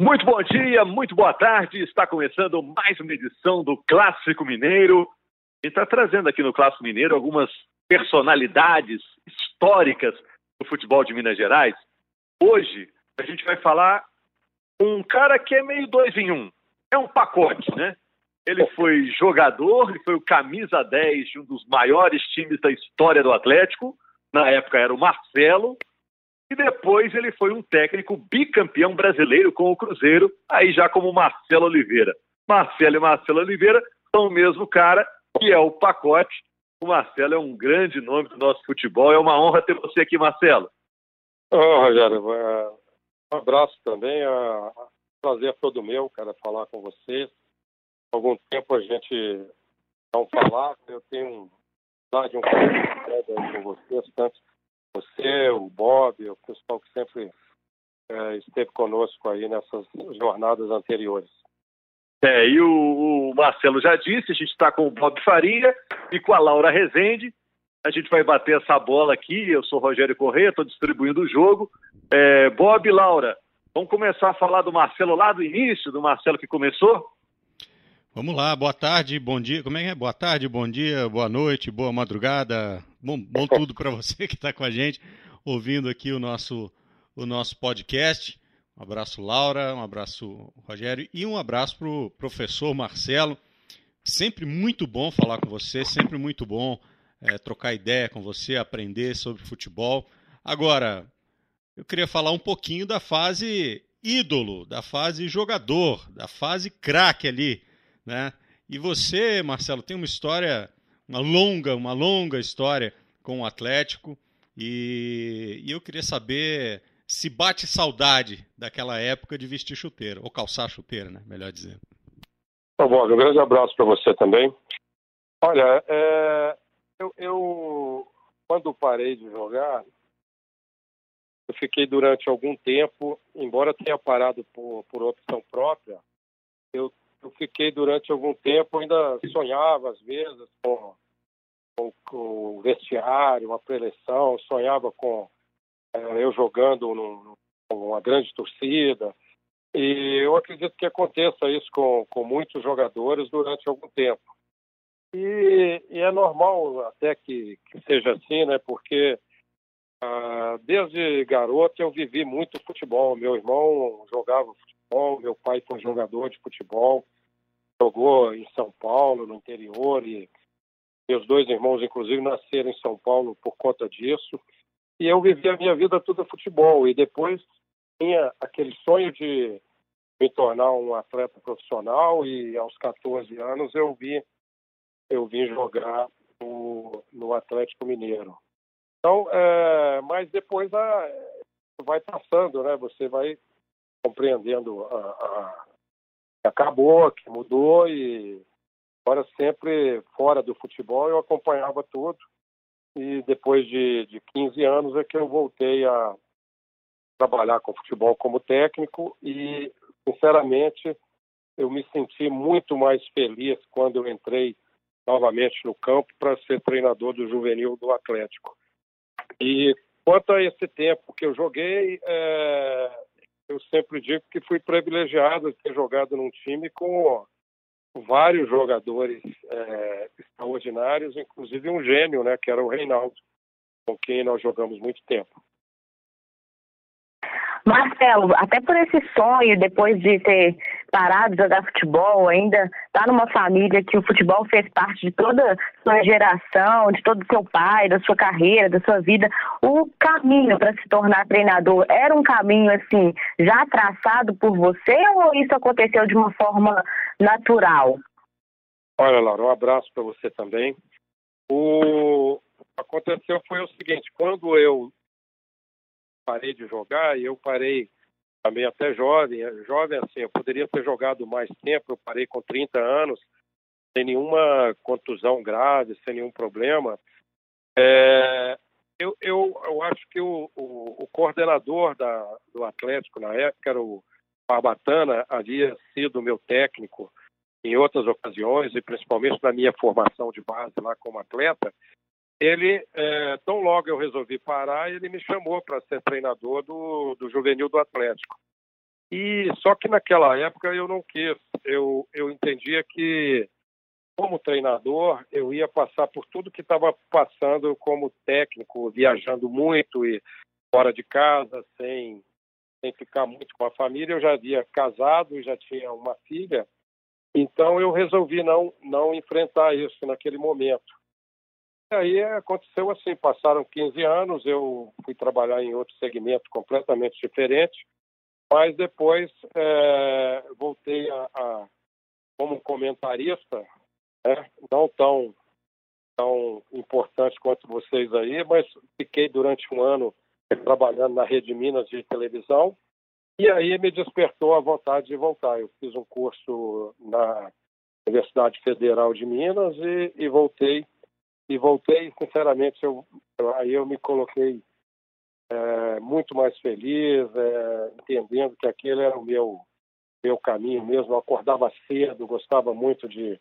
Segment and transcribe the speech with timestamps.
[0.00, 1.82] Muito bom dia, muito boa tarde.
[1.82, 5.06] Está começando mais uma edição do Clássico Mineiro.
[5.62, 7.50] E está trazendo aqui no Clássico Mineiro algumas
[7.86, 10.14] personalidades históricas
[10.58, 11.74] do futebol de Minas Gerais.
[12.42, 12.88] Hoje
[13.20, 14.02] a gente vai falar
[14.80, 16.50] com um cara que é meio dois em um.
[16.90, 17.94] É um pacote, né?
[18.44, 23.22] Ele foi jogador, ele foi o camisa 10 de um dos maiores times da história
[23.22, 23.96] do Atlético.
[24.32, 25.76] Na época era o Marcelo,
[26.52, 31.64] e depois ele foi um técnico bicampeão brasileiro com o Cruzeiro, aí já como Marcelo
[31.64, 32.14] Oliveira.
[32.46, 33.82] Marcelo e Marcelo Oliveira
[34.14, 36.44] são o mesmo cara, que é o pacote.
[36.82, 39.12] O Marcelo é um grande nome do nosso futebol.
[39.12, 40.70] É uma honra ter você aqui, Marcelo.
[41.50, 42.70] Ô, oh, Rogério, é,
[43.32, 44.20] um abraço também.
[44.20, 44.70] É um
[45.22, 47.30] prazer todo meu, cara, falar com você.
[48.12, 49.46] Há algum tempo a gente
[50.14, 51.50] não falava, eu tenho um,
[52.12, 54.38] um com você, tanto
[54.94, 57.30] você, o Bob, o pessoal que sempre
[58.10, 59.86] é, esteve conosco aí nessas
[60.18, 61.30] jornadas anteriores.
[62.22, 65.74] É, e o, o Marcelo já disse, a gente está com o Bob Faria
[66.12, 67.34] e com a Laura Rezende.
[67.84, 69.50] A gente vai bater essa bola aqui.
[69.50, 71.68] Eu sou Rogério Corrêa, estou distribuindo o jogo.
[72.12, 73.36] É, Bob e Laura,
[73.74, 77.04] vamos começar a falar do Marcelo lá do início, do Marcelo que começou?
[78.14, 79.62] Vamos lá, boa tarde, bom dia.
[79.62, 79.94] Como é que é?
[79.94, 82.84] Boa tarde, bom dia, boa noite, boa madrugada.
[83.00, 85.00] Bom, bom tudo para você que está com a gente,
[85.42, 86.70] ouvindo aqui o nosso,
[87.16, 88.38] o nosso podcast.
[88.76, 93.34] Um abraço, Laura, um abraço, Rogério, e um abraço para o professor Marcelo.
[94.04, 96.78] Sempre muito bom falar com você, sempre muito bom
[97.18, 100.06] é, trocar ideia com você, aprender sobre futebol.
[100.44, 101.10] Agora,
[101.74, 107.71] eu queria falar um pouquinho da fase ídolo, da fase jogador, da fase craque ali
[108.04, 108.32] né?
[108.68, 110.70] E você, Marcelo, tem uma história,
[111.08, 114.18] uma longa, uma longa história com o Atlético
[114.56, 120.68] e, e eu queria saber se bate saudade daquela época de vestir chuteira, ou calçar
[120.68, 121.22] chuteira, né?
[121.26, 121.80] Melhor dizendo.
[122.76, 124.54] Tá bom, um grande abraço para você também.
[125.44, 126.56] Olha, é,
[126.98, 128.08] eu, eu,
[128.48, 129.84] quando parei de jogar,
[131.48, 135.98] eu fiquei durante algum tempo, embora tenha parado por, por opção própria,
[136.72, 140.94] eu eu fiquei durante algum tempo, ainda sonhava às vezes com,
[141.76, 145.28] com, com o vestiário, uma preleção, sonhava com
[145.94, 147.34] é, eu jogando num,
[147.70, 149.14] uma grande torcida.
[149.74, 154.20] E eu acredito que aconteça isso com, com muitos jogadores durante algum tempo.
[155.14, 158.58] E, e é normal até que, que, seja assim, né?
[158.58, 159.18] Porque
[160.02, 163.16] ah, desde garoto eu vivi muito futebol.
[163.16, 167.06] Meu irmão jogava futebol, meu pai foi jogador de futebol
[167.82, 170.30] jogou em São Paulo, no interior, e
[171.08, 174.40] meus dois irmãos, inclusive, nasceram em São Paulo por conta disso.
[175.00, 176.86] E eu vivi a minha vida toda futebol.
[176.86, 177.42] E depois
[178.00, 179.60] tinha aquele sonho de
[180.20, 182.24] me tornar um atleta profissional.
[182.24, 184.22] E aos 14 anos eu vi
[185.10, 186.08] eu vim jogar
[186.40, 188.34] no, no Atlético Mineiro.
[188.98, 191.08] Então, é, mas depois a,
[191.84, 192.76] vai passando, né?
[192.76, 193.36] Você vai
[194.02, 195.66] compreendendo a,
[196.48, 198.40] acabou, que mudou e
[199.04, 202.18] agora sempre fora do futebol eu acompanhava tudo
[202.96, 206.14] e depois de, de 15 anos é que eu voltei a
[207.18, 209.72] trabalhar com futebol como técnico e
[210.08, 210.96] sinceramente
[211.56, 214.56] eu me senti muito mais feliz quando eu entrei
[215.06, 218.56] novamente no campo para ser treinador do juvenil do Atlético.
[219.40, 219.74] E
[220.04, 222.90] quanto a esse tempo que eu joguei, é,
[223.52, 227.26] eu sempre digo que fui privilegiado de ter jogado num time com
[228.06, 233.14] vários jogadores é, extraordinários, inclusive um gênio, né, que era o Reinaldo,
[233.86, 235.42] com quem nós jogamos muito tempo.
[237.64, 240.56] Marcelo, até por esse sonho, depois de ter
[240.90, 245.52] parado de jogar futebol, ainda tá numa família que o futebol fez parte de toda
[245.52, 249.28] a sua geração, de todo o seu pai, da sua carreira, da sua vida,
[249.62, 255.34] o caminho para se tornar treinador era um caminho assim já traçado por você ou
[255.34, 256.82] isso aconteceu de uma forma
[257.18, 257.96] natural?
[258.98, 260.76] Olha, Laura, um abraço para você também.
[261.50, 262.38] O
[262.76, 264.90] aconteceu foi o seguinte, quando eu
[266.24, 267.90] parei de jogar e eu parei
[268.42, 272.78] também até jovem, jovem assim, eu poderia ter jogado mais tempo, eu parei com 30
[272.78, 273.20] anos,
[273.96, 276.98] sem nenhuma contusão grave, sem nenhum problema.
[277.78, 278.58] É,
[278.98, 283.80] eu, eu, eu acho que o, o, o, coordenador da, do Atlético na época era
[283.80, 284.02] o
[284.48, 287.12] Barbatana, havia sido meu técnico
[287.64, 291.72] em outras ocasiões, e principalmente na minha formação de base lá como atleta,
[292.42, 297.30] ele, é, tão logo eu resolvi parar, ele me chamou para ser treinador do, do
[297.30, 298.36] juvenil do Atlético.
[299.12, 301.36] E só que naquela época eu não quis.
[301.64, 303.48] Eu, eu entendia que,
[304.18, 310.20] como treinador, eu ia passar por tudo que estava passando como técnico, viajando muito e
[310.74, 312.24] fora de casa, sem,
[312.80, 314.14] sem ficar muito com a família.
[314.14, 316.66] Eu já havia casado, já tinha uma filha.
[317.36, 321.01] Então eu resolvi não, não enfrentar isso naquele momento.
[321.94, 327.86] Aí aconteceu assim, passaram 15 anos, eu fui trabalhar em outro segmento completamente diferente,
[328.50, 331.68] mas depois é, voltei a, a,
[332.38, 333.66] como comentarista,
[334.24, 334.50] né?
[334.70, 335.34] não tão,
[336.16, 338.66] tão importante quanto vocês aí, mas
[338.96, 340.14] fiquei durante um ano
[340.64, 342.76] trabalhando na Rede Minas de televisão,
[343.38, 345.58] e aí me despertou a vontade de voltar.
[345.60, 347.50] Eu fiz um curso na
[348.06, 350.86] Universidade Federal de Minas e, e voltei.
[351.48, 353.04] E voltei, sinceramente, eu,
[353.56, 354.62] aí eu me coloquei
[355.50, 359.60] é, muito mais feliz, é, entendendo que aquele era o meu,
[360.24, 361.12] meu caminho mesmo.
[361.12, 363.38] Eu acordava cedo, gostava muito de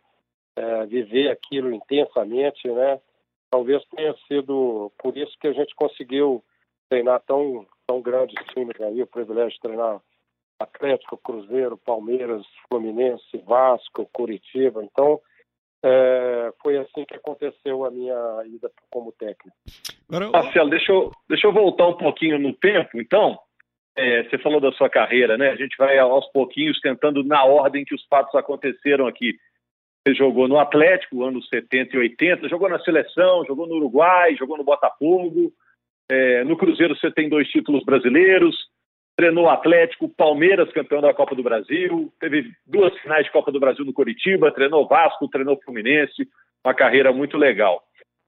[0.56, 3.00] é, viver aquilo intensamente, né?
[3.50, 6.44] Talvez tenha sido por isso que a gente conseguiu
[6.90, 10.02] treinar tão, tão grandes times aí, o privilégio de treinar
[10.60, 14.84] Atlético, Cruzeiro, Palmeiras, Fluminense, Vasco, Curitiba.
[14.84, 15.20] Então,
[15.84, 19.56] é, foi assim que aconteceu a minha ida como técnico.
[20.32, 23.38] Marcelo, deixa eu, deixa eu voltar um pouquinho no tempo, então.
[23.94, 25.50] É, você falou da sua carreira, né?
[25.50, 29.36] A gente vai aos pouquinhos tentando na ordem que os fatos aconteceram aqui.
[30.08, 34.58] Você jogou no Atlético, anos 70 e 80, jogou na seleção, jogou no Uruguai, jogou
[34.58, 35.52] no Botafogo,
[36.10, 38.56] é, no Cruzeiro você tem dois títulos brasileiros,
[39.16, 43.86] treinou Atlético, Palmeiras, campeão da Copa do Brasil, teve duas finais de Copa do Brasil
[43.86, 46.28] no Curitiba, treinou Vasco, treinou Fluminense,
[46.64, 47.84] uma carreira muito legal.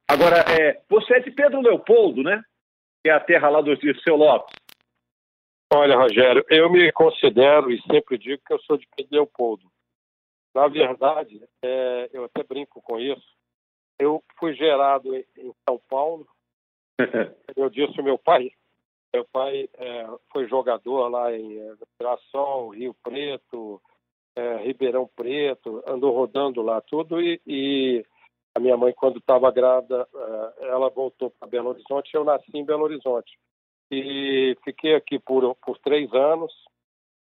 [0.10, 2.44] Agora, é, você é de Pedro Leopoldo, né?
[3.04, 4.54] Que é a terra lá do Dirceu Lopes.
[5.74, 9.64] Olha, Rogério, eu me considero e sempre digo que eu sou de Pedro Leopoldo.
[10.54, 13.26] Na verdade, é, eu até brinco com isso.
[14.00, 15.26] Eu fui gerado em
[15.68, 16.28] São Paulo,
[17.56, 18.52] eu disse meu pai.
[19.14, 23.80] Meu pai é, foi jogador lá em é, Mirassol, Rio Preto,
[24.36, 28.04] é, Ribeirão Preto, andou rodando lá tudo e, e
[28.56, 32.66] a minha mãe, quando estava grávida, é, ela voltou para Belo Horizonte, eu nasci em
[32.66, 33.38] Belo Horizonte.
[33.92, 36.52] E fiquei aqui por, por três anos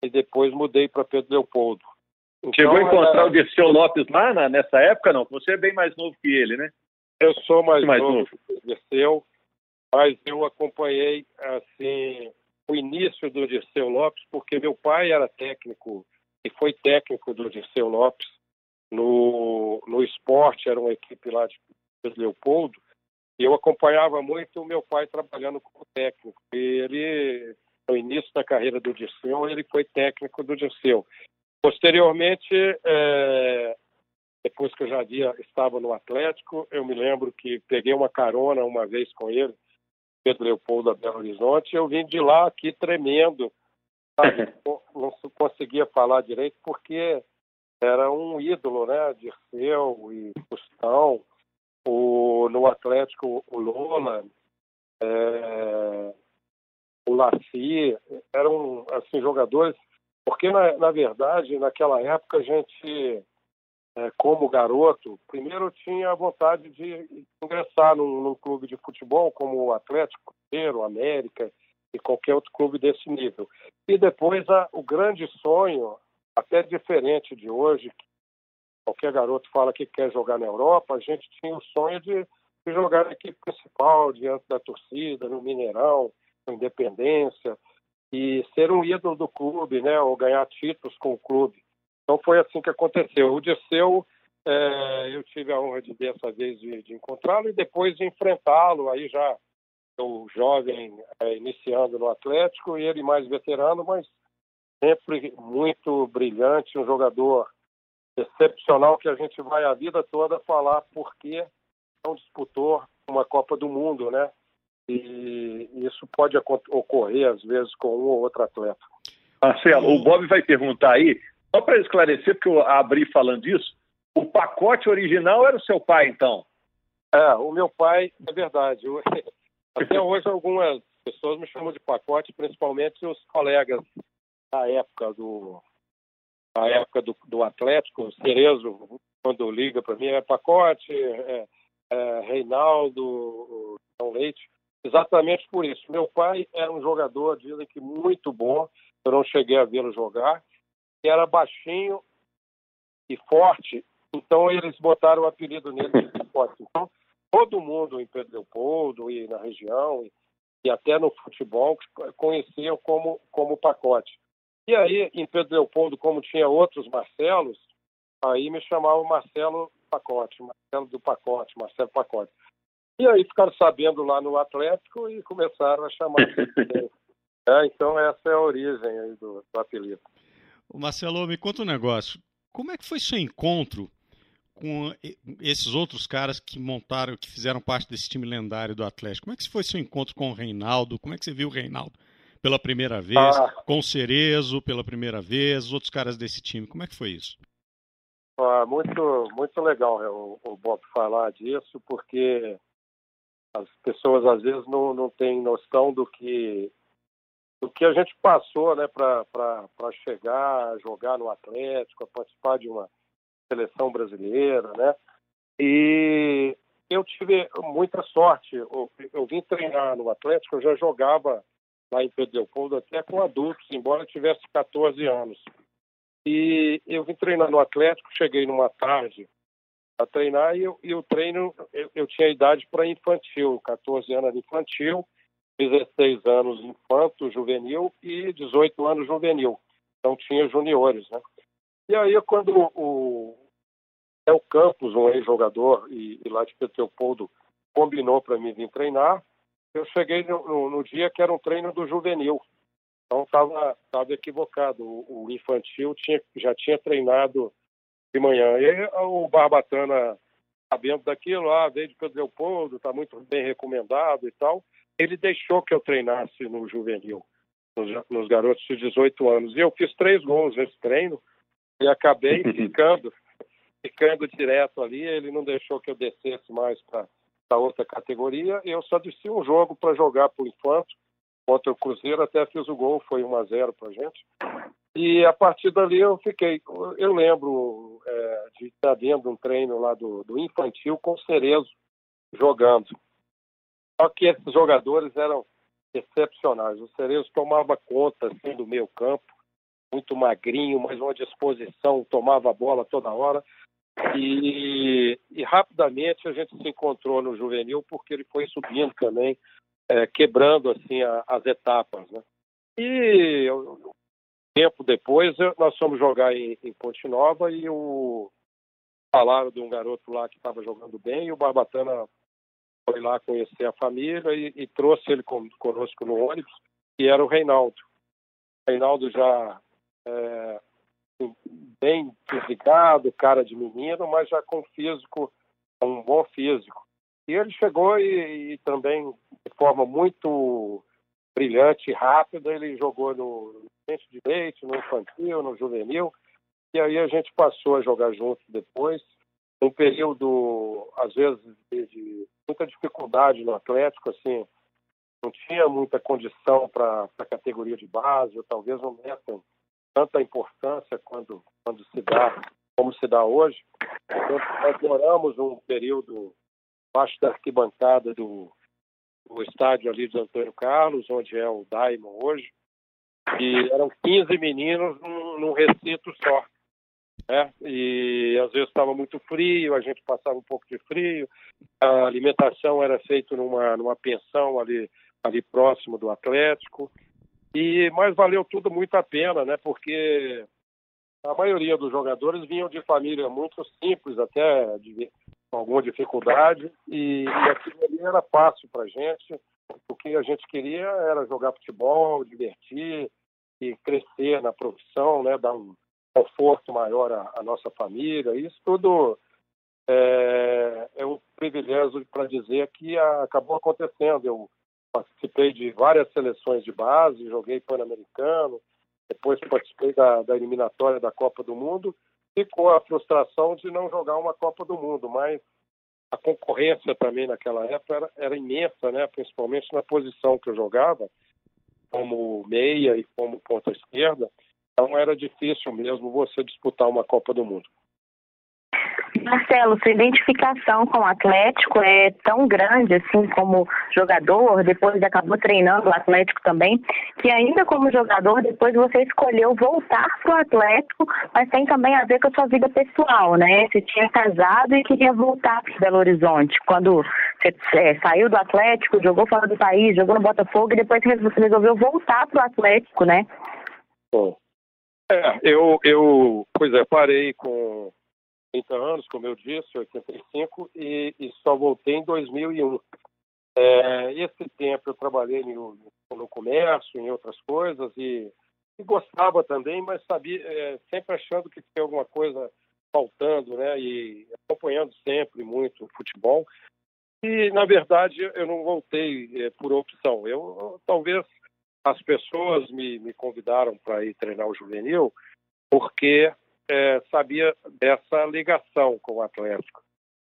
[0.02, 1.84] e depois mudei para Pedro Leopoldo.
[2.38, 5.26] Então, Chegou a encontrar o Dirceu Lopes lá na, nessa época, não?
[5.30, 6.70] Você é bem mais novo que ele, né?
[7.20, 8.30] Eu sou mais, mais novo, novo.
[8.64, 9.24] Dirceu
[9.92, 12.32] mas eu acompanhei assim
[12.68, 16.06] o início do Dirceu Lopes, porque meu pai era técnico
[16.44, 18.26] e foi técnico do Dirceu Lopes
[18.90, 21.58] no, no esporte, era uma equipe lá de
[22.16, 22.80] Leopoldo,
[23.38, 26.42] e eu acompanhava muito o meu pai trabalhando como técnico.
[26.54, 27.56] E ele,
[27.88, 31.06] no início da carreira do Dirceu, ele foi técnico do Dirceu.
[31.62, 32.54] Posteriormente,
[32.84, 33.76] é,
[34.44, 35.02] depois que eu já
[35.38, 39.54] estava no Atlético, eu me lembro que peguei uma carona uma vez com ele,
[40.22, 43.50] Pedro Leopoldo a Belo Horizonte, eu vim de lá aqui tremendo,
[44.14, 44.52] sabe?
[44.94, 47.22] não conseguia falar direito porque
[47.80, 49.14] era um ídolo, né?
[49.14, 51.22] Dirceu e Gustão,
[51.86, 54.24] o, no Atlético o Lola,
[55.02, 56.14] é,
[57.08, 57.96] o Laci,
[58.32, 59.74] eram assim jogadores,
[60.24, 63.24] porque na, na verdade naquela época a gente
[64.16, 69.72] como garoto, primeiro eu tinha vontade de ingressar num, num clube de futebol como o
[69.72, 71.50] Atlético Cruzeiro, América
[71.92, 73.48] e qualquer outro clube desse nível.
[73.88, 75.96] E depois a, o grande sonho,
[76.36, 77.90] até diferente de hoje,
[78.84, 82.24] qualquer garoto fala que quer jogar na Europa, a gente tinha o sonho de,
[82.66, 86.12] de jogar na equipe principal, diante da torcida, no Mineirão,
[86.46, 87.58] no Independência,
[88.12, 91.62] e ser um ídolo do clube, né, ou ganhar títulos com o clube.
[92.10, 93.32] Então foi assim que aconteceu.
[93.32, 94.04] O Dirceu,
[94.44, 98.90] é, eu tive a honra de dessa vez de, de encontrá-lo e depois de enfrentá-lo,
[98.90, 99.36] aí já
[99.96, 104.08] o jovem é, iniciando no Atlético e ele mais veterano, mas
[104.82, 107.48] sempre muito brilhante, um jogador
[108.16, 111.46] excepcional que a gente vai a vida toda falar porque
[112.04, 114.28] não disputou uma Copa do Mundo, né?
[114.88, 118.80] E isso pode ocorrer às vezes com um ou outro atleta.
[119.40, 121.20] Marcelo, o Bob vai perguntar aí
[121.54, 123.76] só para esclarecer, porque eu abri falando disso,
[124.14, 126.44] o pacote original era o seu pai, então?
[127.12, 128.86] É, o meu pai, é verdade.
[128.86, 129.02] Eu,
[129.74, 133.80] até hoje algumas pessoas me chamam de pacote, principalmente os colegas
[134.52, 135.60] da época do
[136.52, 141.46] da época do, do Atlético, Cerezo, quando liga para mim, é pacote, é,
[141.90, 144.50] é, Reinaldo, São Leite,
[144.82, 145.80] exatamente por isso.
[145.88, 148.68] Meu pai era um jogador, dizem que muito bom,
[149.04, 150.42] eu não cheguei a vê-lo jogar,
[151.08, 152.00] era baixinho
[153.08, 156.54] e forte, então eles botaram o apelido nele de Pipote.
[156.60, 156.90] Então,
[157.30, 160.12] todo mundo em Pedro Leopoldo e na região, e,
[160.64, 161.78] e até no futebol,
[162.16, 164.18] conheciam como, como Pacote.
[164.68, 167.58] E aí, em Pedro Leopoldo, como tinha outros Marcelos,
[168.22, 172.32] aí me chamavam Marcelo Pacote, Marcelo do Pacote, Marcelo Pacote.
[172.98, 176.16] E aí ficaram sabendo lá no Atlético e começaram a chamar.
[177.48, 180.00] é, então essa é a origem do, do apelido.
[180.78, 182.20] Marcelo, me conta um negócio.
[182.52, 183.90] Como é que foi seu encontro
[184.54, 184.92] com
[185.40, 189.26] esses outros caras que montaram, que fizeram parte desse time lendário do Atlético?
[189.26, 190.98] Como é que foi seu encontro com o Reinaldo?
[190.98, 191.98] Como é que você viu o Reinaldo
[192.42, 193.36] pela primeira vez?
[193.36, 193.62] Ah.
[193.66, 195.66] Com o Cerezo pela primeira vez?
[195.66, 196.66] Os outros caras desse time?
[196.66, 197.36] Como é que foi isso?
[198.38, 202.58] Ah, muito, muito legal né, o, o Bob falar disso, porque
[203.54, 206.72] as pessoas às vezes não, não têm noção do que
[207.60, 212.68] do que a gente passou né, para chegar a jogar no Atlético, a participar de
[212.68, 212.88] uma
[213.48, 214.94] seleção brasileira, né?
[215.58, 216.56] E
[216.88, 218.56] eu tive muita sorte.
[218.56, 221.44] Eu, eu vim treinar no Atlético, eu já jogava
[221.92, 225.38] lá em Pedro até com adultos, embora tivesse 14 anos.
[226.24, 229.28] E eu vim treinar no Atlético, cheguei numa tarde
[229.98, 234.34] a treinar e, eu, e o treino, eu, eu tinha idade para infantil, 14 anos
[234.34, 235.06] infantil,
[235.68, 239.58] 16 anos infanto, juvenil e 18 anos juvenil.
[239.98, 241.20] Então tinha juniores, né?
[241.88, 243.36] E aí quando o
[244.26, 247.30] El Campos, um ex-jogador e, e, lá de Petropoldo,
[247.74, 249.22] combinou para mim vir treinar,
[249.74, 252.40] eu cheguei no, no, no, dia que era um treino do juvenil.
[253.06, 254.82] Então estava tava equivocado.
[254.82, 257.52] O, o, infantil tinha, já tinha treinado
[258.14, 258.58] de manhã.
[258.58, 260.16] E aí, o Barbatana,
[260.72, 264.64] sabendo daquilo, ah, veio de Pedro Leopoldo, está muito bem recomendado e tal
[265.00, 267.24] ele deixou que eu treinasse no juvenil,
[267.74, 269.56] nos, nos, garotos de 18 anos.
[269.56, 271.18] E eu fiz três gols nesse treino
[271.80, 273.10] e acabei ficando,
[273.80, 275.00] ficando direto ali.
[275.00, 278.60] Ele não deixou que eu descesse mais para outra categoria.
[278.62, 280.94] Eu só desci um jogo para jogar para o Infanto
[281.46, 284.24] contra o Cruzeiro, até fiz o gol, foi 1 a 0 para gente.
[284.94, 286.60] E a partir dali eu fiquei.
[286.98, 291.70] Eu lembro é, de estar vendo um treino lá do, do infantil com o Cerezo
[292.34, 292.86] jogando.
[294.00, 295.44] Só que esses jogadores eram
[295.92, 296.80] excepcionais.
[296.80, 299.24] O Cerezo tomava conta assim, do meio campo,
[299.92, 303.44] muito magrinho, mas uma disposição, tomava a bola toda hora.
[304.16, 309.36] E, e, rapidamente a gente se encontrou no juvenil porque ele foi subindo também,
[309.90, 312.10] é, quebrando assim a, as etapas.
[312.10, 312.22] Né?
[312.78, 313.90] E um
[314.54, 318.30] tempo depois nós fomos jogar em, em Ponte Nova e o
[319.14, 322.08] falaram de um garoto lá que estava jogando bem e o Barbatana
[322.90, 326.52] foi lá conhecer a família e, e trouxe ele com, conosco no ônibus,
[326.96, 327.76] que era o Reinaldo.
[328.66, 329.60] O Reinaldo já
[330.06, 330.60] é,
[331.80, 335.32] bem fisicado, cara de menino, mas já com físico,
[335.82, 336.86] um bom físico.
[337.28, 340.82] E ele chegou e, e também de forma muito
[341.34, 346.12] brilhante e rápida, ele jogou no frente de leite, no infantil, no juvenil,
[346.74, 349.02] e aí a gente passou a jogar junto depois
[349.62, 351.40] um período, às vezes,
[351.70, 354.46] de, de, muita dificuldade no Atlético, assim,
[355.22, 359.42] não tinha muita condição para a categoria de base, ou talvez não metam
[359.94, 362.42] tanta importância quando, quando se dá,
[362.76, 363.58] como se dá hoje.
[364.10, 366.34] Então, nós moramos um período
[366.94, 368.50] abaixo da arquibancada do,
[369.28, 372.50] do estádio ali de Antônio Carlos, onde é o Daimon hoje,
[373.38, 376.44] e eram 15 meninos num, num recinto só
[377.30, 377.52] né?
[377.62, 381.28] E às vezes estava muito frio, a gente passava um pouco de frio.
[381.80, 384.90] A alimentação era feita numa, numa pensão ali,
[385.22, 386.90] ali próximo do Atlético.
[387.54, 389.56] E mas valeu tudo muito a pena, né?
[389.56, 390.44] Porque
[391.24, 395.08] a maioria dos jogadores vinham de família muito simples, até de,
[395.50, 399.40] com alguma dificuldade, e, e aquilo ali era fácil para gente.
[399.88, 403.08] O que a gente queria era jogar futebol, divertir
[403.60, 405.38] e crescer na profissão, né?
[405.38, 405.74] Dar um,
[406.14, 408.34] conforto maior à, à nossa família.
[408.34, 409.18] Isso tudo
[409.88, 414.24] é, é um privilégio para dizer que a, acabou acontecendo.
[414.24, 414.50] Eu
[414.92, 418.60] participei de várias seleções de base, joguei Pan-Americano,
[419.08, 421.94] depois participei da, da eliminatória da Copa do Mundo.
[422.34, 425.40] Ficou a frustração de não jogar uma Copa do Mundo, mas
[426.10, 429.06] a concorrência também naquela época era, era, imensa, né?
[429.08, 431.08] principalmente na posição que eu jogava,
[431.90, 434.30] como meia e como ponta esquerda.
[434.80, 437.68] Então era difícil mesmo você disputar uma Copa do Mundo.
[439.22, 445.88] Marcelo, sua identificação com o Atlético é tão grande assim como jogador, depois acabou treinando
[445.88, 446.80] o Atlético também,
[447.20, 452.04] que ainda como jogador, depois você escolheu voltar para o Atlético, mas tem também a
[452.06, 453.66] ver com a sua vida pessoal, né?
[453.70, 456.56] Você tinha casado e queria voltar para Belo Horizonte.
[456.64, 457.04] Quando
[457.42, 461.40] você é, saiu do Atlético, jogou fora do país, jogou no Botafogo e depois você
[461.40, 463.26] resolveu voltar para o Atlético, né?
[464.12, 464.36] Bom,
[465.10, 467.92] é, eu, eu, pois é, parei com
[468.52, 472.78] 30 anos, como eu disse, 85, e, e só voltei em 2001.
[473.56, 475.76] É, esse tempo eu trabalhei no,
[476.14, 478.32] no comércio, em outras coisas, e,
[478.78, 482.50] e gostava também, mas sabia, é, sempre achando que tinha alguma coisa
[482.92, 483.78] faltando, né?
[483.78, 486.46] E acompanhando sempre muito o futebol.
[487.22, 490.26] E, na verdade, eu não voltei é, por opção.
[490.26, 491.24] Eu, talvez
[491.84, 495.12] as pessoas me, me convidaram para ir treinar o juvenil
[495.70, 496.32] porque
[496.68, 499.82] é, sabia dessa ligação com o Atlético.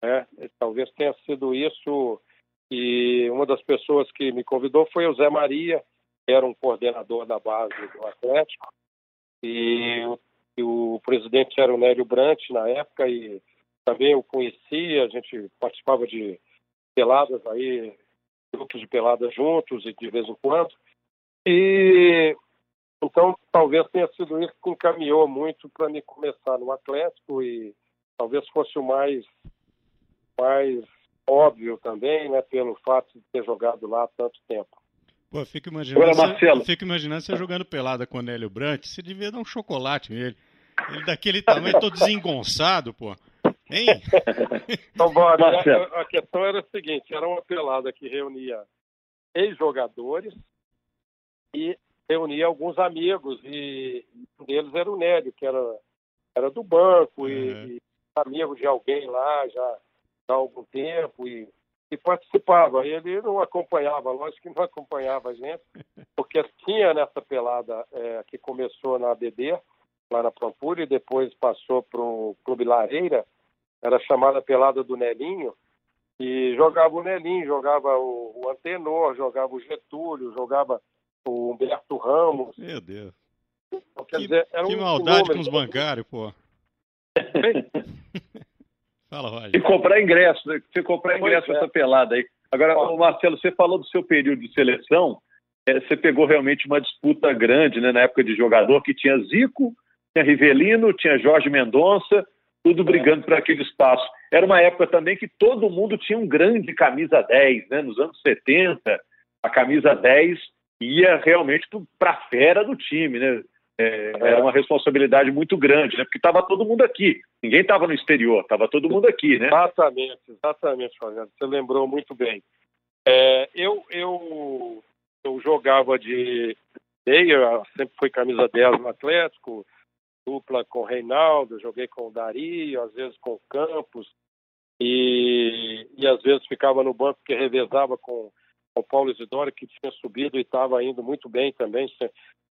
[0.02, 0.26] Né?
[0.58, 2.20] Talvez tenha sido isso.
[2.70, 5.82] E uma das pessoas que me convidou foi o Zé Maria,
[6.26, 8.72] que era um coordenador da base do Atlético.
[9.42, 10.04] E,
[10.56, 13.42] e o presidente era o Nélio Brant na época e
[13.84, 16.38] também eu conhecia, a gente participava de
[16.94, 17.92] peladas aí,
[18.52, 20.70] grupos de peladas juntos e de vez em quando.
[21.46, 22.36] E
[23.02, 27.74] então talvez tenha sido isso que encaminhou muito para me começar no Atlético e
[28.18, 29.24] talvez fosse o mais
[30.38, 30.84] mais
[31.28, 34.68] óbvio também, né, pelo fato de ter jogado lá há tanto tempo.
[35.30, 39.38] Pô, fico imaginando, fico imaginando você jogando pelada com o Nélio Brant, você devia dar
[39.38, 40.36] um chocolate nele.
[40.88, 43.14] Ele daquele tamanho todo desengonçado, pô.
[43.70, 43.86] Hein?
[44.92, 48.60] então, bora, a, a questão era a seguinte, era uma pelada que reunia
[49.34, 50.34] ex-jogadores
[51.54, 51.78] e
[52.08, 54.04] reunia alguns amigos e
[54.38, 55.78] um deles era o Nélio, que era,
[56.34, 57.66] era do banco e, uhum.
[57.66, 57.80] e
[58.16, 59.78] amigo de alguém lá já
[60.28, 61.48] há algum tempo e,
[61.90, 62.86] e participava.
[62.86, 65.62] Ele não acompanhava, lógico que não acompanhava a gente,
[66.16, 69.58] porque tinha nessa pelada é, que começou na ABD,
[70.10, 73.24] lá na Pampulha, e depois passou para o Clube Lareira,
[73.82, 75.54] era chamada Pelada do Nelinho,
[76.18, 80.82] e jogava o Nelinho, jogava o, o Antenor, jogava o Getúlio, jogava
[81.26, 82.56] o Humberto Ramos.
[82.56, 83.12] Meu Deus.
[83.72, 86.32] Então, que, dizer, que um maldade com os bancários, pô.
[89.08, 89.50] Fala, Roger.
[89.54, 90.60] E comprar ingresso, né?
[90.72, 91.56] Você comprar ingresso é.
[91.56, 92.24] essa pelada aí.
[92.52, 95.18] Agora, Marcelo, você falou do seu período de seleção.
[95.66, 99.74] É, você pegou realmente uma disputa grande né, na época de jogador, que tinha Zico,
[100.12, 102.26] tinha Rivelino, tinha Jorge Mendonça,
[102.64, 104.04] tudo brigando por aquele espaço.
[104.32, 107.82] Era uma época também que todo mundo tinha um grande camisa 10, né?
[107.82, 109.00] Nos anos 70,
[109.42, 110.38] a camisa 10
[110.80, 111.66] ia realmente
[111.98, 113.42] para a fera do time, né?
[113.78, 116.04] É, era uma responsabilidade muito grande, né?
[116.04, 117.20] Porque estava todo mundo aqui.
[117.42, 119.46] Ninguém estava no exterior, estava todo mundo aqui, né?
[119.46, 121.30] Exatamente, exatamente, Rogério.
[121.38, 122.42] Você lembrou muito bem.
[123.08, 124.84] É, eu, eu,
[125.24, 126.54] eu jogava de
[127.06, 129.66] meia, sempre fui camisa 10 no Atlético,
[130.26, 134.06] dupla com o Reinaldo, joguei com o Dario, às vezes com o Campos,
[134.78, 138.30] e, e às vezes ficava no banco porque revezava com
[138.74, 141.88] o Paulo Isidoro, que tinha subido e estava indo muito bem também,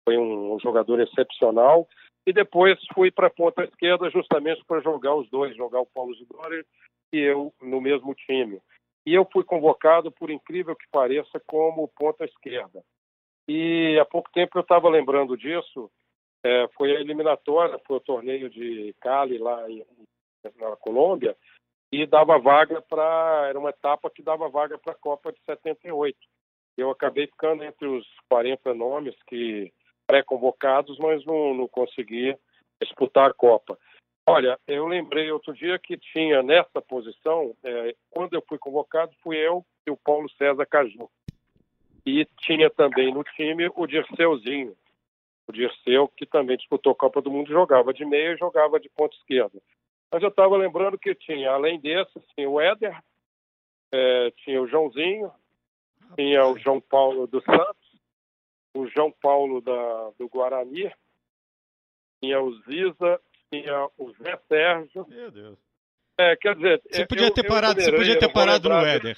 [0.03, 1.87] foi um, um jogador excepcional.
[2.25, 6.13] E depois fui para a ponta esquerda justamente para jogar os dois, jogar o Paulo
[6.13, 6.65] Isidoro
[7.13, 8.61] e eu no mesmo time.
[9.05, 12.83] E eu fui convocado, por incrível que pareça, como ponta esquerda.
[13.47, 15.89] E há pouco tempo eu estava lembrando disso,
[16.43, 19.83] é, foi a eliminatória, foi o torneio de Cali lá em,
[20.57, 21.35] na Colômbia,
[21.91, 23.47] e dava vaga para.
[23.49, 26.17] Era uma etapa que dava vaga para a Copa de 78.
[26.77, 29.73] Eu acabei ficando entre os 40 nomes que
[30.07, 32.35] pré-convocados, mas não, não consegui
[32.81, 33.77] disputar a Copa.
[34.27, 39.37] Olha, eu lembrei outro dia que tinha nessa posição, é, quando eu fui convocado, fui
[39.37, 41.09] eu e o Paulo César Caju.
[42.05, 44.75] E tinha também no time o Dirceuzinho,
[45.47, 48.87] o Dirceu, que também disputou a Copa do Mundo, jogava de meia e jogava de
[48.89, 49.59] ponta esquerda.
[50.11, 52.97] Mas eu estava lembrando que tinha, além desse, tinha o Éder,
[53.93, 55.31] é, tinha o Joãozinho,
[56.15, 58.01] tinha o João Paulo dos Santos,
[58.75, 60.91] o João Paulo da, do Guarani,
[62.21, 63.19] tinha o Ziza,
[63.51, 65.05] tinha o Zé Sérgio.
[65.07, 65.57] Meu Deus.
[66.19, 69.17] É, quer dizer, você podia eu, ter parado, você podia ter parado no Éder.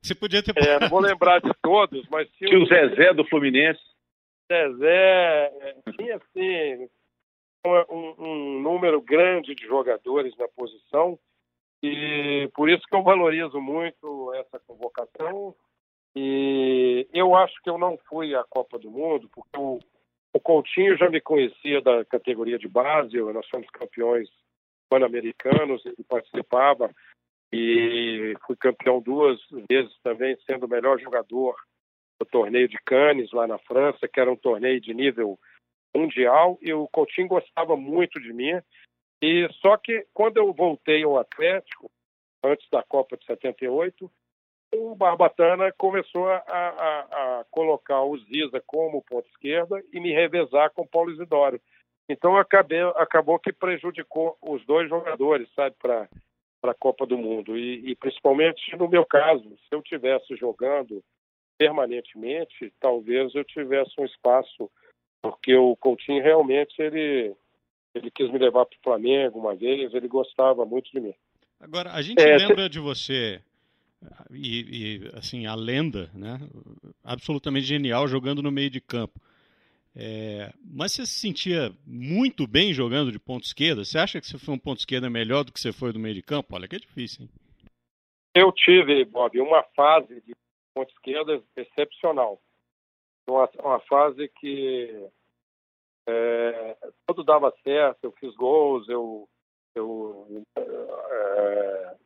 [0.00, 0.70] Você podia ter parado.
[0.70, 3.82] É, não vou lembrar de todos, mas tinha, tinha o Zezé do Fluminense.
[4.50, 6.88] Zezé, é, tinha assim,
[7.64, 11.18] um, um, número grande de jogadores na posição
[11.82, 15.54] e por isso que eu valorizo muito essa convocação.
[16.16, 19.78] E eu acho que eu não fui à Copa do Mundo porque o,
[20.32, 24.28] o Coutinho já me conhecia da categoria de base, nós fomos campeões
[24.88, 26.90] pan-americanos, ele participava
[27.52, 31.56] e fui campeão duas vezes também, sendo o melhor jogador
[32.20, 35.38] do torneio de Cannes, lá na França, que era um torneio de nível
[35.98, 38.60] mundial, e o Coutinho gostava muito de mim.
[39.22, 41.90] E só que quando eu voltei ao Atlético,
[42.44, 44.10] antes da Copa de 78,
[44.74, 50.70] o Barbatana começou a, a, a colocar o Ziza como ponto esquerda e me revezar
[50.70, 51.60] com o Paulo Isidoro.
[52.08, 56.08] Então acabei, acabou que prejudicou os dois jogadores, sabe, para
[56.62, 57.56] a Copa do Mundo.
[57.56, 61.02] E, e, principalmente no meu caso, se eu tivesse jogando
[61.58, 64.70] permanentemente, talvez eu tivesse um espaço,
[65.22, 67.34] porque o Coutinho realmente ele,
[67.94, 71.14] ele quis me levar para o Flamengo uma vez, ele gostava muito de mim.
[71.60, 73.40] Agora, a gente é, lembra de você
[74.30, 76.38] e, e, assim a lenda, né?
[77.02, 79.20] Absolutamente genial jogando no meio de campo.
[79.96, 83.84] É, mas você se sentia muito bem jogando de ponto esquerda?
[83.84, 86.14] Você acha que você foi um ponto esquerda melhor do que você foi do meio
[86.14, 86.54] de campo?
[86.54, 87.30] Olha que é difícil, hein?
[88.34, 90.32] Eu tive, Bob, uma fase de
[90.72, 92.40] ponto esquerda excepcional.
[93.28, 95.08] Uma, uma fase que
[96.08, 99.28] é, tudo dava certo, eu fiz gols, eu,
[99.74, 101.96] eu é,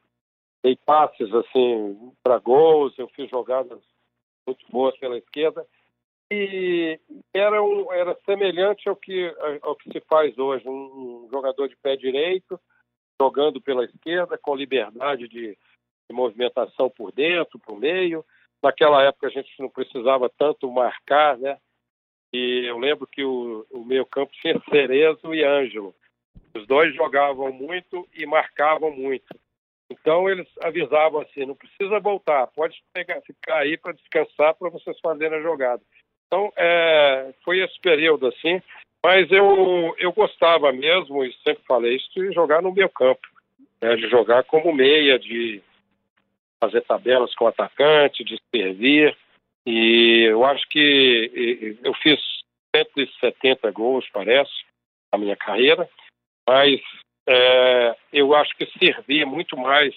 [0.64, 3.80] dei passes assim para gols, eu fiz jogadas
[4.46, 5.64] muito boas pela esquerda
[6.32, 6.98] e
[7.34, 11.94] era, um, era semelhante ao que, ao que se faz hoje, um, jogador de pé
[11.94, 12.58] direito
[13.20, 18.24] jogando pela esquerda com liberdade de, de movimentação por dentro, por meio.
[18.62, 21.58] Naquela época a gente não precisava tanto marcar, né?
[22.32, 25.94] E eu lembro que o, o meio campo tinha Cerezo e Ângelo.
[26.54, 29.26] Os dois jogavam muito e marcavam muito.
[29.90, 34.98] Então eles avisavam assim, não precisa voltar, pode pegar, ficar aí para descansar para vocês
[35.00, 35.82] fazerem a jogada.
[36.26, 38.62] Então é, foi esse período assim,
[39.04, 43.20] mas eu, eu gostava mesmo, e sempre falei isso, de jogar no meu campo,
[43.82, 45.62] né, de jogar como meia, de
[46.62, 49.16] fazer tabelas com o atacante, de servir.
[49.66, 52.20] E eu acho que eu fiz
[52.74, 54.52] 170 gols, parece,
[55.12, 55.88] na minha carreira,
[56.48, 56.80] mas
[57.28, 59.94] é, eu acho que servia muito mais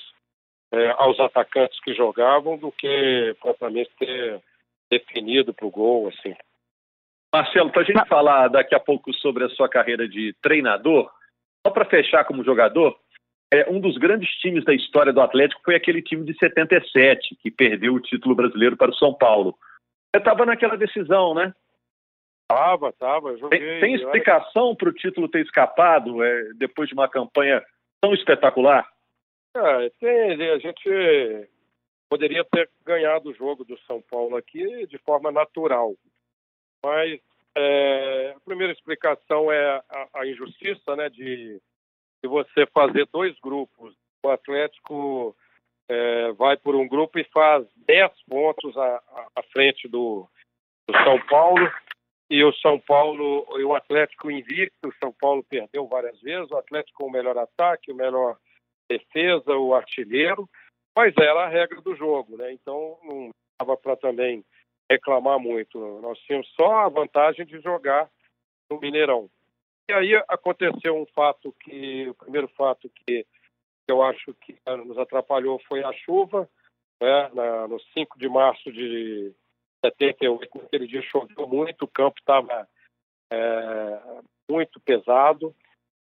[0.74, 4.42] é, aos atacantes que jogavam do que propriamente ter
[4.92, 6.36] definido para o gol, assim.
[7.34, 11.12] Marcelo, para a gente falar daqui a pouco sobre a sua carreira de treinador,
[11.66, 12.98] só para fechar como jogador,
[13.54, 17.52] é, um dos grandes times da história do Atlético foi aquele time de 77, que
[17.52, 19.58] perdeu o título brasileiro para o São Paulo.
[20.14, 21.54] Você estava naquela decisão, né?
[22.48, 23.38] Tava, tava.
[23.38, 27.64] Joguei, tem, tem explicação para o título ter escapado é, depois de uma campanha
[28.00, 28.88] tão espetacular?
[29.56, 31.50] É, tem, a gente
[32.10, 35.96] poderia ter ganhado o jogo do São Paulo aqui de forma natural.
[36.84, 37.20] Mas
[37.56, 41.60] é, a primeira explicação é a, a, injustiça né, de,
[42.26, 43.96] de você fazer dois grupos.
[44.26, 45.36] O Atlético
[45.88, 49.04] é, vai por um grupo e faz 10 pontos à,
[49.36, 50.28] à frente do,
[50.88, 51.72] do São Paulo
[52.30, 56.58] e o São Paulo e o Atlético invicto, o São Paulo perdeu várias vezes, o
[56.58, 58.38] Atlético com o melhor ataque, o melhor
[58.90, 60.50] defesa, o artilheiro,
[60.98, 62.52] mas era a regra do jogo, né?
[62.52, 64.44] Então não dava para também
[64.92, 65.78] reclamar muito.
[66.02, 68.10] Nós tínhamos só a vantagem de jogar
[68.72, 69.30] no Mineirão.
[69.88, 73.26] E aí aconteceu um fato que, o primeiro fato que
[73.88, 76.50] eu acho que nos atrapalhou foi a chuva,
[77.02, 77.30] né?
[77.34, 79.32] Na, no 5 de março de
[79.86, 82.68] 78, naquele dia choveu muito, o campo estava
[83.32, 85.56] é, muito pesado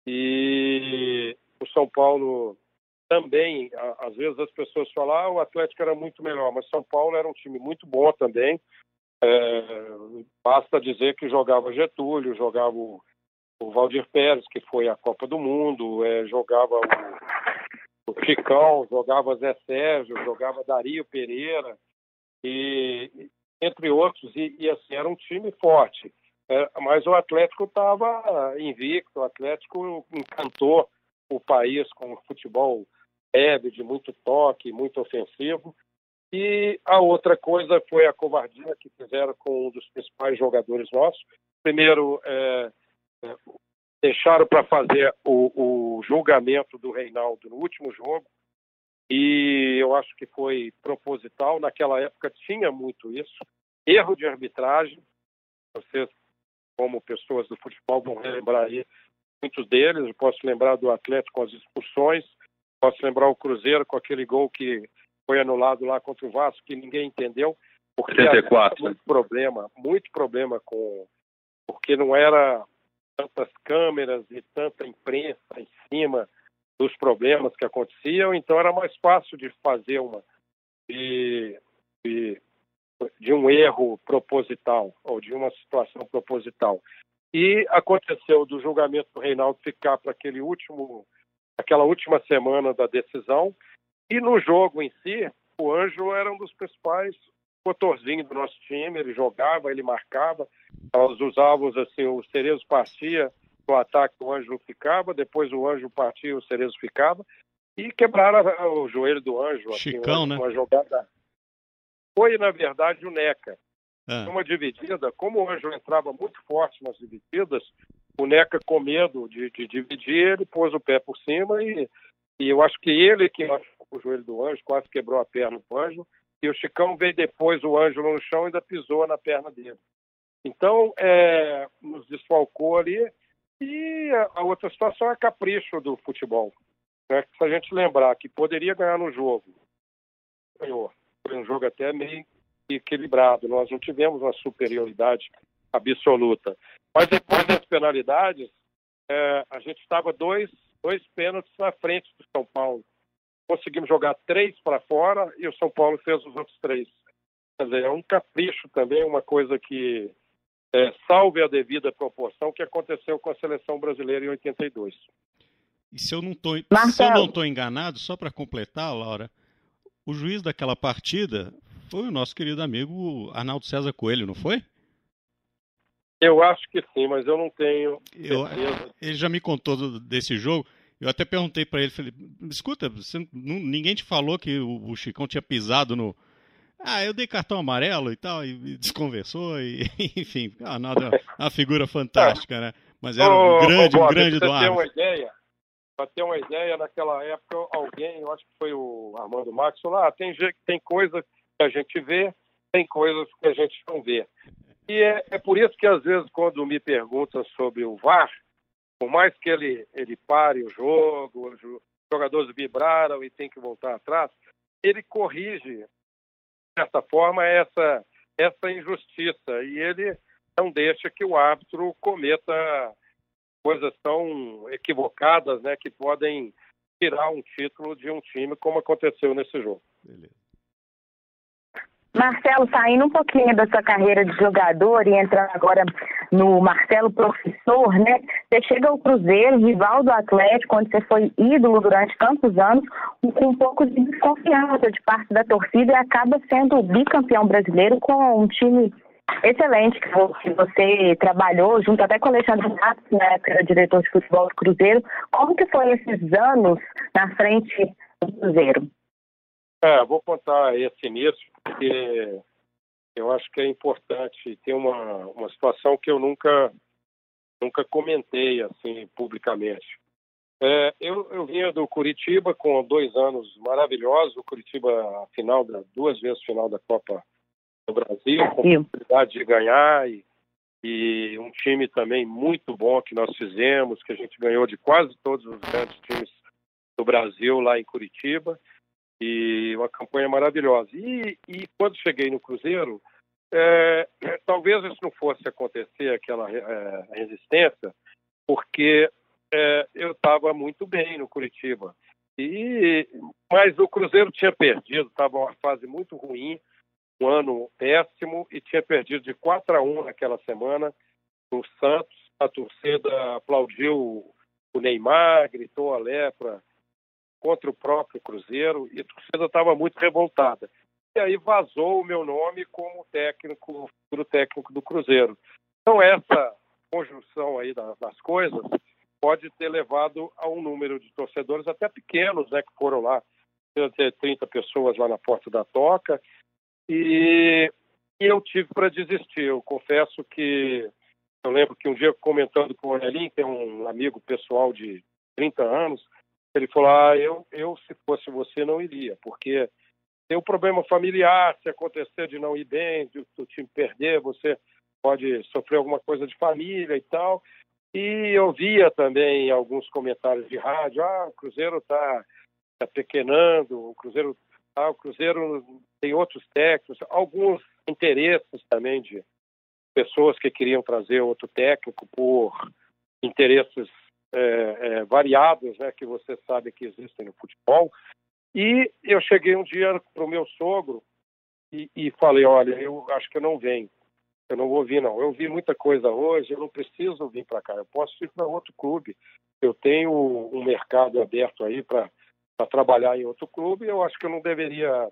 [0.06, 2.58] e o São Paulo
[3.10, 7.16] também, às vezes as pessoas falam, ah, o Atlético era muito melhor, mas São Paulo
[7.16, 8.60] era um time muito bom também.
[9.22, 9.64] É,
[10.44, 13.02] basta dizer que jogava Getúlio, jogava o,
[13.60, 19.36] o Valdir Pérez, que foi a Copa do Mundo, é, jogava o, o Chicão, jogava
[19.36, 21.78] Zé Sérgio, jogava Dario Pereira.
[22.44, 23.30] E,
[23.62, 26.14] entre outros, e, e assim, era um time forte.
[26.50, 30.88] É, mas o Atlético estava invicto, o Atlético encantou
[31.30, 32.86] o país com o futebol
[33.36, 35.76] leve, de muito toque, muito ofensivo.
[36.32, 41.22] E a outra coisa foi a covardia que fizeram com um dos principais jogadores nossos.
[41.64, 42.72] Primeiro, é, é,
[44.02, 48.26] deixaram para fazer o, o julgamento do Reinaldo no último jogo,
[49.10, 51.60] e eu acho que foi proposital.
[51.60, 53.38] Naquela época tinha muito isso.
[53.86, 55.02] Erro de arbitragem.
[55.74, 56.10] Vocês,
[56.78, 58.86] como pessoas do futebol, vão relembrar aí
[59.42, 60.06] muitos deles.
[60.06, 62.26] Eu posso lembrar do Atlético com as expulsões.
[62.82, 64.84] Posso lembrar o Cruzeiro com aquele gol que
[65.26, 67.58] foi anulado lá contra o Vasco, que ninguém entendeu.
[67.96, 68.84] Porque 74.
[68.84, 71.08] muito problema, muito problema com.
[71.66, 72.64] Porque não era
[73.18, 76.30] tantas câmeras e tanta imprensa em cima
[76.80, 80.24] dos problemas que aconteciam, então era mais fácil de fazer uma
[80.88, 81.60] de,
[82.06, 82.42] de,
[83.20, 86.82] de um erro proposital ou de uma situação proposital.
[87.34, 91.06] E aconteceu do julgamento do Reinaldo ficar para aquele último,
[91.58, 93.54] aquela última semana da decisão.
[94.10, 97.16] E no jogo em si, o Anjo era um dos principais
[97.66, 99.00] motorzinho do nosso time.
[99.00, 100.48] Ele jogava, ele marcava.
[100.94, 103.32] Nós usávamos assim, o Cerezo partia
[103.68, 105.14] no ataque, o Anjo ficava.
[105.14, 107.26] Depois o Anjo partia, o Cerezo ficava.
[107.78, 109.70] E quebraram o joelho do Anjo.
[109.70, 110.38] Assim, Chicão, assim, uma, né?
[110.38, 111.08] Uma jogada.
[112.18, 113.58] Foi, na verdade, o Neca.
[114.08, 114.26] Ah.
[114.30, 117.64] Uma dividida, como o Anjo entrava muito forte nas divididas,
[118.20, 121.88] o Neca, com medo de, de dividir, ele pôs o pé por cima e,
[122.40, 123.46] e eu acho que ele que
[123.92, 126.08] o joelho do Anjo, quase quebrou a perna do Anjo,
[126.42, 129.78] e o Chicão veio depois o Anjo no chão e ainda pisou na perna dele.
[130.46, 133.12] Então, é, nos desfalcou ali.
[133.60, 136.54] E a outra situação é capricho do futebol.
[137.10, 137.24] Né?
[137.38, 139.46] Se a gente lembrar que poderia ganhar no jogo,
[140.60, 140.92] ganhou.
[141.28, 142.26] Foi um jogo até meio
[142.70, 143.48] equilibrado.
[143.48, 145.32] Nós não tivemos uma superioridade
[145.72, 146.58] absoluta.
[146.94, 148.50] Mas depois das penalidades,
[149.10, 150.50] é, a gente estava dois,
[150.84, 152.84] dois pênaltis na frente do São Paulo.
[153.48, 156.88] Conseguimos jogar três para fora e o São Paulo fez os outros três.
[157.58, 160.12] Quer dizer, é um capricho também, uma coisa que
[160.78, 164.94] é, salve a devida proporção que aconteceu com a seleção brasileira em 82.
[165.92, 169.32] E se eu não estou enganado, só para completar, Laura,
[170.06, 171.54] o juiz daquela partida
[171.90, 174.62] foi o nosso querido amigo Arnaldo César Coelho, não foi?
[176.20, 178.02] Eu acho que sim, mas eu não tenho.
[178.16, 178.46] Eu,
[179.02, 180.66] ele já me contou desse jogo.
[181.00, 182.12] Eu até perguntei para ele, falei,
[182.50, 186.16] escuta, você, não, ninguém te falou que o, o, Chicão tinha pisado no.
[186.80, 189.84] Ah, eu dei cartão amarelo e tal, e, desconversou, e
[190.16, 192.74] enfim, Arnaldo é uma figura fantástica, né?
[193.02, 195.32] Mas era um grande, ô, um grande do Ter uma ideia,
[195.96, 199.98] para ter uma ideia, naquela época, alguém, eu acho que foi o Armando Max, falou:
[199.98, 200.36] ah, tem,
[200.66, 202.34] tem coisa que a gente vê,
[202.72, 204.28] tem coisas que a gente não vê.
[204.88, 208.32] E é, é por isso que, às vezes, quando me perguntam sobre o VAR,
[209.00, 211.60] por mais que ele, ele pare o jogo, os
[212.12, 214.32] jogadores vibraram e tem que voltar atrás,
[214.84, 215.86] ele corrige,
[216.78, 218.06] certa forma, essa,
[218.38, 219.64] essa injustiça.
[219.64, 220.18] E ele
[220.58, 222.94] não deixa que o árbitro cometa
[223.64, 226.54] coisas tão equivocadas né, que podem
[227.02, 229.82] tirar um título de um time, como aconteceu nesse jogo.
[230.04, 230.34] Beleza.
[232.18, 235.84] Marcelo, saindo um pouquinho da sua carreira de jogador e entrando agora
[236.32, 238.20] no Marcelo professor, né?
[238.52, 242.84] Você chega ao Cruzeiro, rival do Atlético, onde você foi ídolo durante tantos anos,
[243.22, 248.44] com um pouco de desconfiança de parte da torcida e acaba sendo bicampeão brasileiro com
[248.44, 248.92] um time
[249.44, 254.10] excelente que você trabalhou junto até com o Alexandre Matos, né, que era diretor de
[254.10, 255.04] futebol do Cruzeiro.
[255.32, 256.80] Como que foi esses anos
[257.14, 258.88] na frente do Cruzeiro?
[259.82, 262.42] É, vou contar esse início, porque
[263.16, 264.58] eu acho que é importante.
[264.64, 266.72] Tem uma, uma situação que eu nunca,
[267.62, 270.00] nunca comentei assim publicamente.
[270.60, 274.36] É, eu, eu vinha do Curitiba com dois anos maravilhosos.
[274.36, 277.24] O Curitiba, final da, duas vezes final da Copa
[277.88, 280.26] do Brasil, com possibilidade de ganhar e,
[280.84, 285.16] e um time também muito bom que nós fizemos, que a gente ganhou de quase
[285.24, 286.30] todos os grandes times
[286.98, 288.60] do Brasil lá em Curitiba
[289.20, 290.90] e uma campanha maravilhosa.
[290.94, 293.02] E, e quando cheguei no Cruzeiro,
[293.52, 294.08] é,
[294.46, 297.94] talvez isso não fosse acontecer, aquela é, resistência,
[298.46, 299.10] porque
[299.54, 301.96] é, eu estava muito bem no Curitiba.
[302.38, 303.08] E,
[303.52, 306.60] mas o Cruzeiro tinha perdido, estava uma fase muito ruim,
[307.20, 310.94] um ano péssimo, e tinha perdido de 4 a 1 naquela semana
[311.52, 312.16] no Santos.
[312.40, 314.32] A torcida aplaudiu
[314.72, 316.62] o Neymar, gritou a lepra
[317.48, 320.70] contra o próprio Cruzeiro e a torcida estava muito revoltada.
[321.16, 325.38] E aí vazou o meu nome como técnico, futuro técnico do Cruzeiro.
[325.82, 326.54] Então essa
[326.92, 328.62] conjunção aí das coisas
[329.22, 333.24] pode ter levado a um número de torcedores até pequenos, né, que foram lá,
[333.96, 336.22] ter 30 pessoas lá na porta da toca,
[336.90, 337.72] e,
[338.20, 339.44] e eu tive para desistir.
[339.44, 340.90] Eu confesso que
[341.46, 345.02] eu lembro que um dia comentando com o Orelin, que é um amigo pessoal de
[345.38, 346.04] 30 anos,
[346.58, 349.70] ele falou: ah, eu, eu se fosse você não iria, porque
[350.28, 354.58] tem um problema familiar, se acontecer de não ir bem, de o time perder, você
[355.02, 357.42] pode sofrer alguma coisa de família e tal.
[357.94, 362.26] E eu via também alguns comentários de rádio, ah, o Cruzeiro está
[362.78, 364.38] tá pequenando, o Cruzeiro,
[364.76, 365.66] ah, o Cruzeiro
[366.02, 369.24] tem outros técnicos, alguns interesses também de
[369.96, 372.54] pessoas que queriam trazer outro técnico por
[373.24, 373.90] interesses
[374.34, 377.92] é, é, variados, né, que você sabe que existem no futebol.
[378.54, 381.04] E eu cheguei um dia para o meu sogro
[381.72, 383.90] e, e, falei, olha, eu acho que eu não venho,
[384.50, 385.20] eu não vou vir não.
[385.20, 388.46] Eu vi muita coisa hoje, eu não preciso vir para cá, eu posso ir para
[388.46, 389.16] outro clube.
[389.62, 392.10] Eu tenho um mercado aberto aí para
[392.70, 395.12] trabalhar em outro clube, eu acho que eu não deveria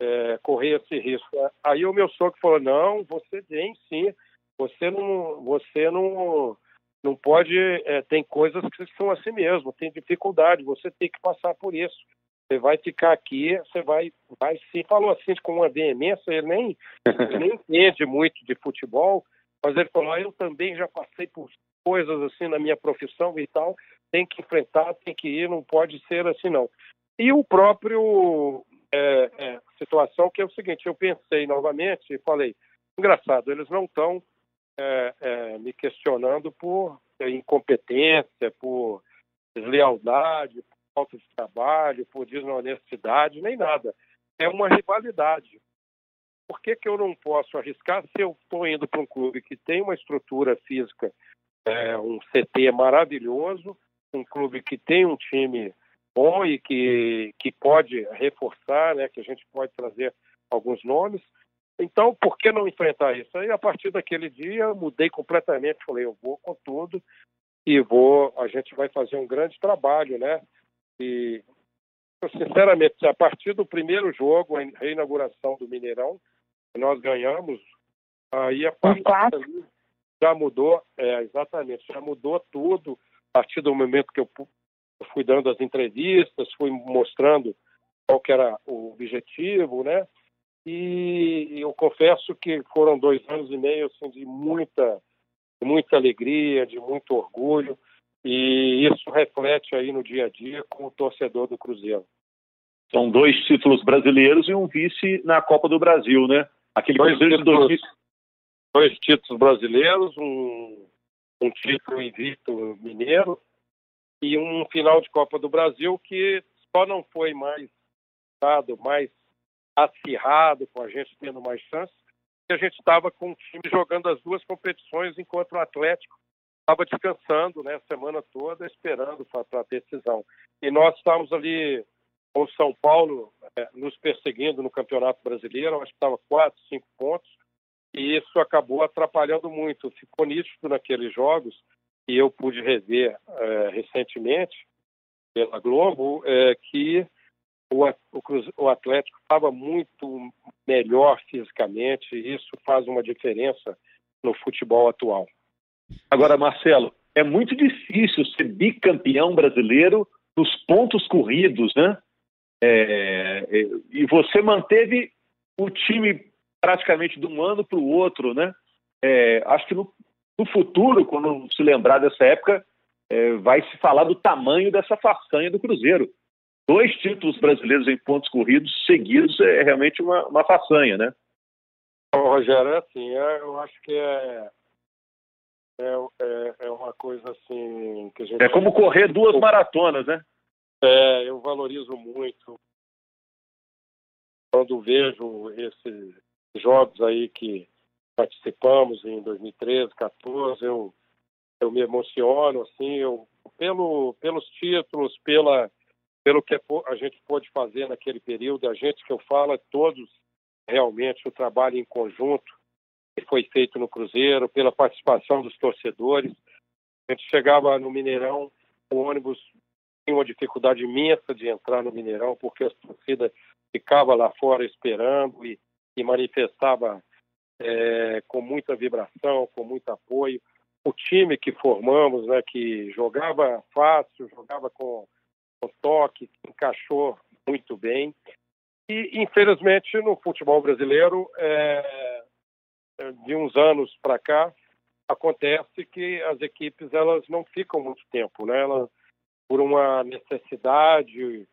[0.00, 1.28] é, correr esse risco.
[1.64, 4.12] Aí o meu sogro falou, não, você vem sim,
[4.58, 6.56] você não, você não
[7.02, 11.54] não pode, é, tem coisas que são assim mesmo, tem dificuldade, você tem que passar
[11.54, 11.96] por isso.
[12.46, 14.84] Você vai ficar aqui, você vai, vai sim.
[14.88, 19.24] Falou assim com uma veemência, ele nem, ele nem entende muito de futebol,
[19.64, 21.50] mas ele falou: ah, eu também já passei por
[21.84, 23.74] coisas assim na minha profissão e tal,
[24.12, 26.68] tem que enfrentar, tem que ir, não pode ser assim não.
[27.18, 32.54] E o próprio é, é, situação que é o seguinte, eu pensei novamente e falei,
[32.98, 34.22] engraçado, eles não estão
[34.78, 39.02] é, é, me questionando por incompetência, por
[39.54, 43.94] deslealdade, por falta de trabalho, por desonestidade, nem nada.
[44.38, 45.60] É uma rivalidade.
[46.48, 49.56] Por que, que eu não posso arriscar se eu estou indo para um clube que
[49.56, 51.12] tem uma estrutura física,
[51.64, 53.76] é, um CT maravilhoso,
[54.12, 55.72] um clube que tem um time
[56.14, 60.14] bom e que, que pode reforçar, né, que a gente pode trazer
[60.50, 61.22] alguns nomes,
[61.78, 63.36] então, por que não enfrentar isso?
[63.36, 65.84] Aí, a partir daquele dia, mudei completamente.
[65.84, 67.02] Falei, eu vou com tudo
[67.66, 68.32] e vou.
[68.38, 70.40] A gente vai fazer um grande trabalho, né?
[71.00, 71.42] E,
[72.30, 76.20] sinceramente, a partir do primeiro jogo, a reinauguração do Mineirão,
[76.76, 77.60] nós ganhamos,
[78.30, 79.64] aí a partir dali
[80.22, 82.98] já mudou, é, exatamente, já mudou tudo.
[83.34, 84.30] A partir do momento que eu
[85.12, 87.56] fui dando as entrevistas, fui mostrando
[88.06, 90.06] qual que era o objetivo, né?
[90.64, 95.00] E eu confesso que foram dois anos e meio assim, de muita,
[95.62, 97.76] muita alegria, de muito orgulho,
[98.24, 102.04] e isso reflete aí no dia a dia com o torcedor do Cruzeiro.
[102.92, 106.48] São dois títulos brasileiros e um vice na Copa do Brasil, né?
[106.74, 107.90] Aquele dois Cruzeiro títulos, de 2000...
[108.74, 110.86] dois títulos brasileiros, um,
[111.40, 113.40] um título invicto mineiro
[114.22, 116.44] e um final de Copa do Brasil que
[116.74, 117.68] só não foi mais
[118.40, 119.10] dado, mais
[119.76, 121.92] acirrado, com a gente tendo mais chance,
[122.50, 126.16] e a gente estava com o time jogando as duas competições, enquanto o Atlético
[126.60, 130.24] estava descansando né, a semana toda, esperando para a decisão.
[130.60, 131.84] E nós estávamos ali
[132.32, 136.86] com o São Paulo é, nos perseguindo no Campeonato Brasileiro, acho que estava quatro, cinco
[136.96, 137.28] pontos,
[137.94, 139.90] e isso acabou atrapalhando muito.
[139.90, 141.54] Ficou nítido naqueles jogos,
[142.08, 144.66] e eu pude rever é, recentemente
[145.34, 147.06] pela Globo, é, que
[147.72, 150.30] o, Atlético estava muito
[150.66, 153.76] melhor fisicamente, e isso faz uma diferença
[154.22, 155.26] no futebol atual.
[156.10, 160.06] Agora, Marcelo, é muito difícil ser bicampeão brasileiro
[160.36, 161.98] nos pontos corridos, né?
[162.62, 165.10] É, é, e você manteve
[165.58, 166.24] o time
[166.60, 168.54] praticamente de um ano para o outro, né?
[169.02, 169.92] É, acho que no,
[170.38, 172.64] no, futuro, quando se lembrar dessa época,
[173.10, 176.08] é, vai se falar do tamanho dessa façanha do Cruzeiro
[176.72, 181.14] dois títulos brasileiros em pontos corridos seguidos é realmente uma, uma façanha, né?
[182.14, 184.50] Rogério, é assim, é, eu acho que é,
[185.78, 185.84] é,
[186.20, 188.42] é, é, uma coisa assim que a gente...
[188.42, 190.24] É como correr duas maratonas, né?
[190.82, 192.58] É, eu valorizo muito
[194.50, 196.14] quando vejo esses
[196.56, 197.68] jogos aí que
[198.16, 200.94] participamos em 2013, 2014, eu,
[201.60, 203.26] eu me emociono, assim, eu,
[203.58, 205.70] pelo, pelos títulos, pela
[206.24, 210.08] pelo que a gente pôde fazer naquele período, a gente que eu falo, todos
[210.68, 212.52] realmente o trabalho em conjunto
[213.16, 216.32] que foi feito no Cruzeiro, pela participação dos torcedores.
[217.08, 218.50] A gente chegava no Mineirão,
[218.90, 219.38] o ônibus
[220.04, 223.32] tinha uma dificuldade imensa de entrar no Mineirão, porque a torcida
[223.70, 225.58] ficava lá fora esperando e,
[225.96, 227.02] e manifestava
[227.60, 230.40] é, com muita vibração, com muito apoio.
[230.84, 235.06] O time que formamos, né, que jogava fácil, jogava com
[235.62, 238.14] o toque, encaixou muito bem.
[238.88, 242.24] E, infelizmente, no futebol brasileiro, é,
[242.98, 244.52] é de uns anos para cá,
[245.08, 248.60] acontece que as equipes elas não ficam muito tempo, né?
[248.60, 248.88] Elas,
[249.48, 251.46] por uma necessidade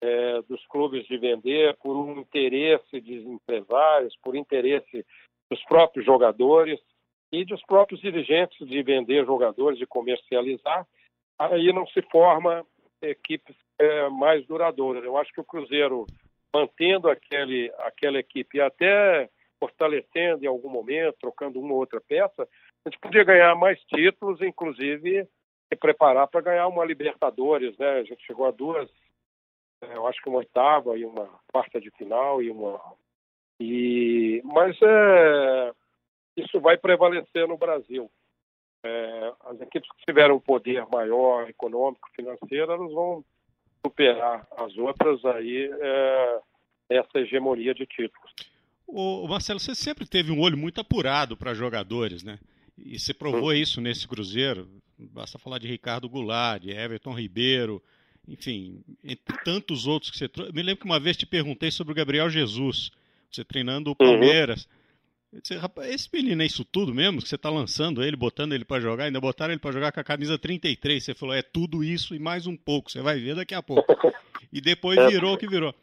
[0.00, 5.04] é, dos clubes de vender, por um interesse de empresários, por interesse
[5.50, 6.80] dos próprios jogadores
[7.32, 10.86] e dos próprios dirigentes de vender jogadores, de comercializar,
[11.38, 12.64] aí não se forma
[13.04, 15.04] equipes é, mais duradouras.
[15.04, 16.06] Eu acho que o Cruzeiro,
[16.52, 19.28] mantendo aquele, aquela equipe e até
[19.58, 22.48] fortalecendo em algum momento, trocando uma ou outra peça,
[22.84, 25.26] a gente podia ganhar mais títulos, inclusive
[25.72, 28.00] se preparar para ganhar uma Libertadores, né?
[28.00, 28.90] A gente chegou a duas,
[29.82, 32.80] é, eu acho que uma oitava e uma quarta de final e uma
[33.60, 35.72] e mas é
[36.36, 38.10] isso vai prevalecer no Brasil.
[38.84, 43.24] É, as equipes que tiveram um poder maior, econômico, financeiro, elas vão
[43.84, 46.40] superar as outras aí é,
[46.90, 48.30] essa hegemonia de títulos.
[48.86, 52.38] O Marcelo, você sempre teve um olho muito apurado para jogadores, né?
[52.76, 53.52] E você provou uhum.
[53.52, 54.68] isso nesse Cruzeiro.
[54.98, 57.82] Basta falar de Ricardo Goulart, de Everton Ribeiro,
[58.28, 60.52] enfim, entre tantos outros que você trouxe.
[60.52, 62.90] Me lembro que uma vez te perguntei sobre o Gabriel Jesus,
[63.30, 64.10] você treinando o uhum.
[64.10, 64.64] Palmeiras.
[64.64, 64.70] Uhum.
[65.34, 67.20] Eu disse, rapaz, esse menino é isso tudo mesmo?
[67.20, 69.06] Que você está lançando ele, botando ele para jogar?
[69.06, 71.02] Ainda botaram ele para jogar com a camisa 33.
[71.02, 72.88] Você falou, é tudo isso e mais um pouco.
[72.88, 73.84] Você vai ver daqui a pouco.
[74.52, 75.08] E depois é.
[75.08, 75.74] virou o que virou.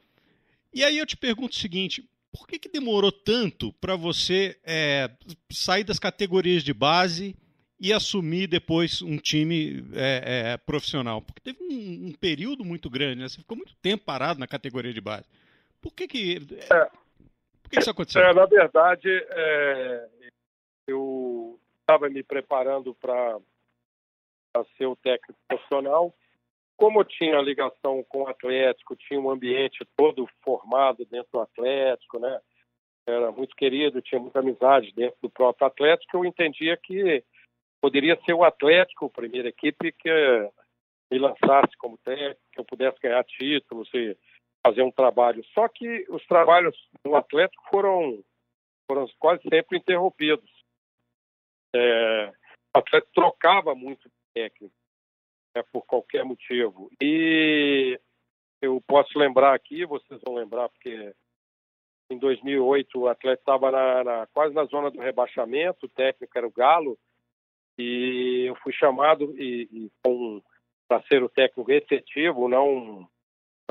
[0.74, 5.12] E aí eu te pergunto o seguinte: por que, que demorou tanto para você é,
[5.52, 7.36] sair das categorias de base
[7.78, 11.22] e assumir depois um time é, é, profissional?
[11.22, 13.28] Porque teve um, um, período muito grande, né?
[13.28, 15.26] Você ficou muito tempo parado na categoria de base.
[15.82, 16.38] Por que, que,
[16.72, 16.90] é.
[17.72, 18.22] Que, isso aconteceu?
[18.22, 20.10] É, na verdade, é,
[20.88, 23.40] eu estava me preparando para
[24.78, 26.14] ser o técnico profissional
[26.82, 32.42] como tinha ligação com o Atlético, tinha um ambiente todo formado dentro do Atlético, né?
[33.08, 36.18] Era muito querido, tinha muita amizade dentro do próprio Atlético.
[36.18, 37.24] Eu entendia que
[37.80, 40.10] poderia ser o Atlético, a primeira equipe, que
[41.12, 44.18] me lançasse como técnico, que eu pudesse ganhar títulos e
[44.66, 45.44] fazer um trabalho.
[45.54, 48.24] Só que os trabalhos do Atlético foram,
[48.90, 50.50] foram quase sempre interrompidos.
[51.76, 52.34] É,
[52.76, 54.74] o Atlético trocava muito técnico
[55.56, 56.90] né, por qualquer motivo.
[57.02, 58.00] E
[58.62, 61.14] eu posso lembrar aqui, vocês vão lembrar, porque
[62.12, 66.48] em 2008 o Atlético estava na, na, quase na zona do rebaixamento, o técnico era
[66.48, 66.98] o Galo,
[67.78, 69.92] e eu fui chamado e, e
[70.88, 73.08] para ser o técnico efetivo, não,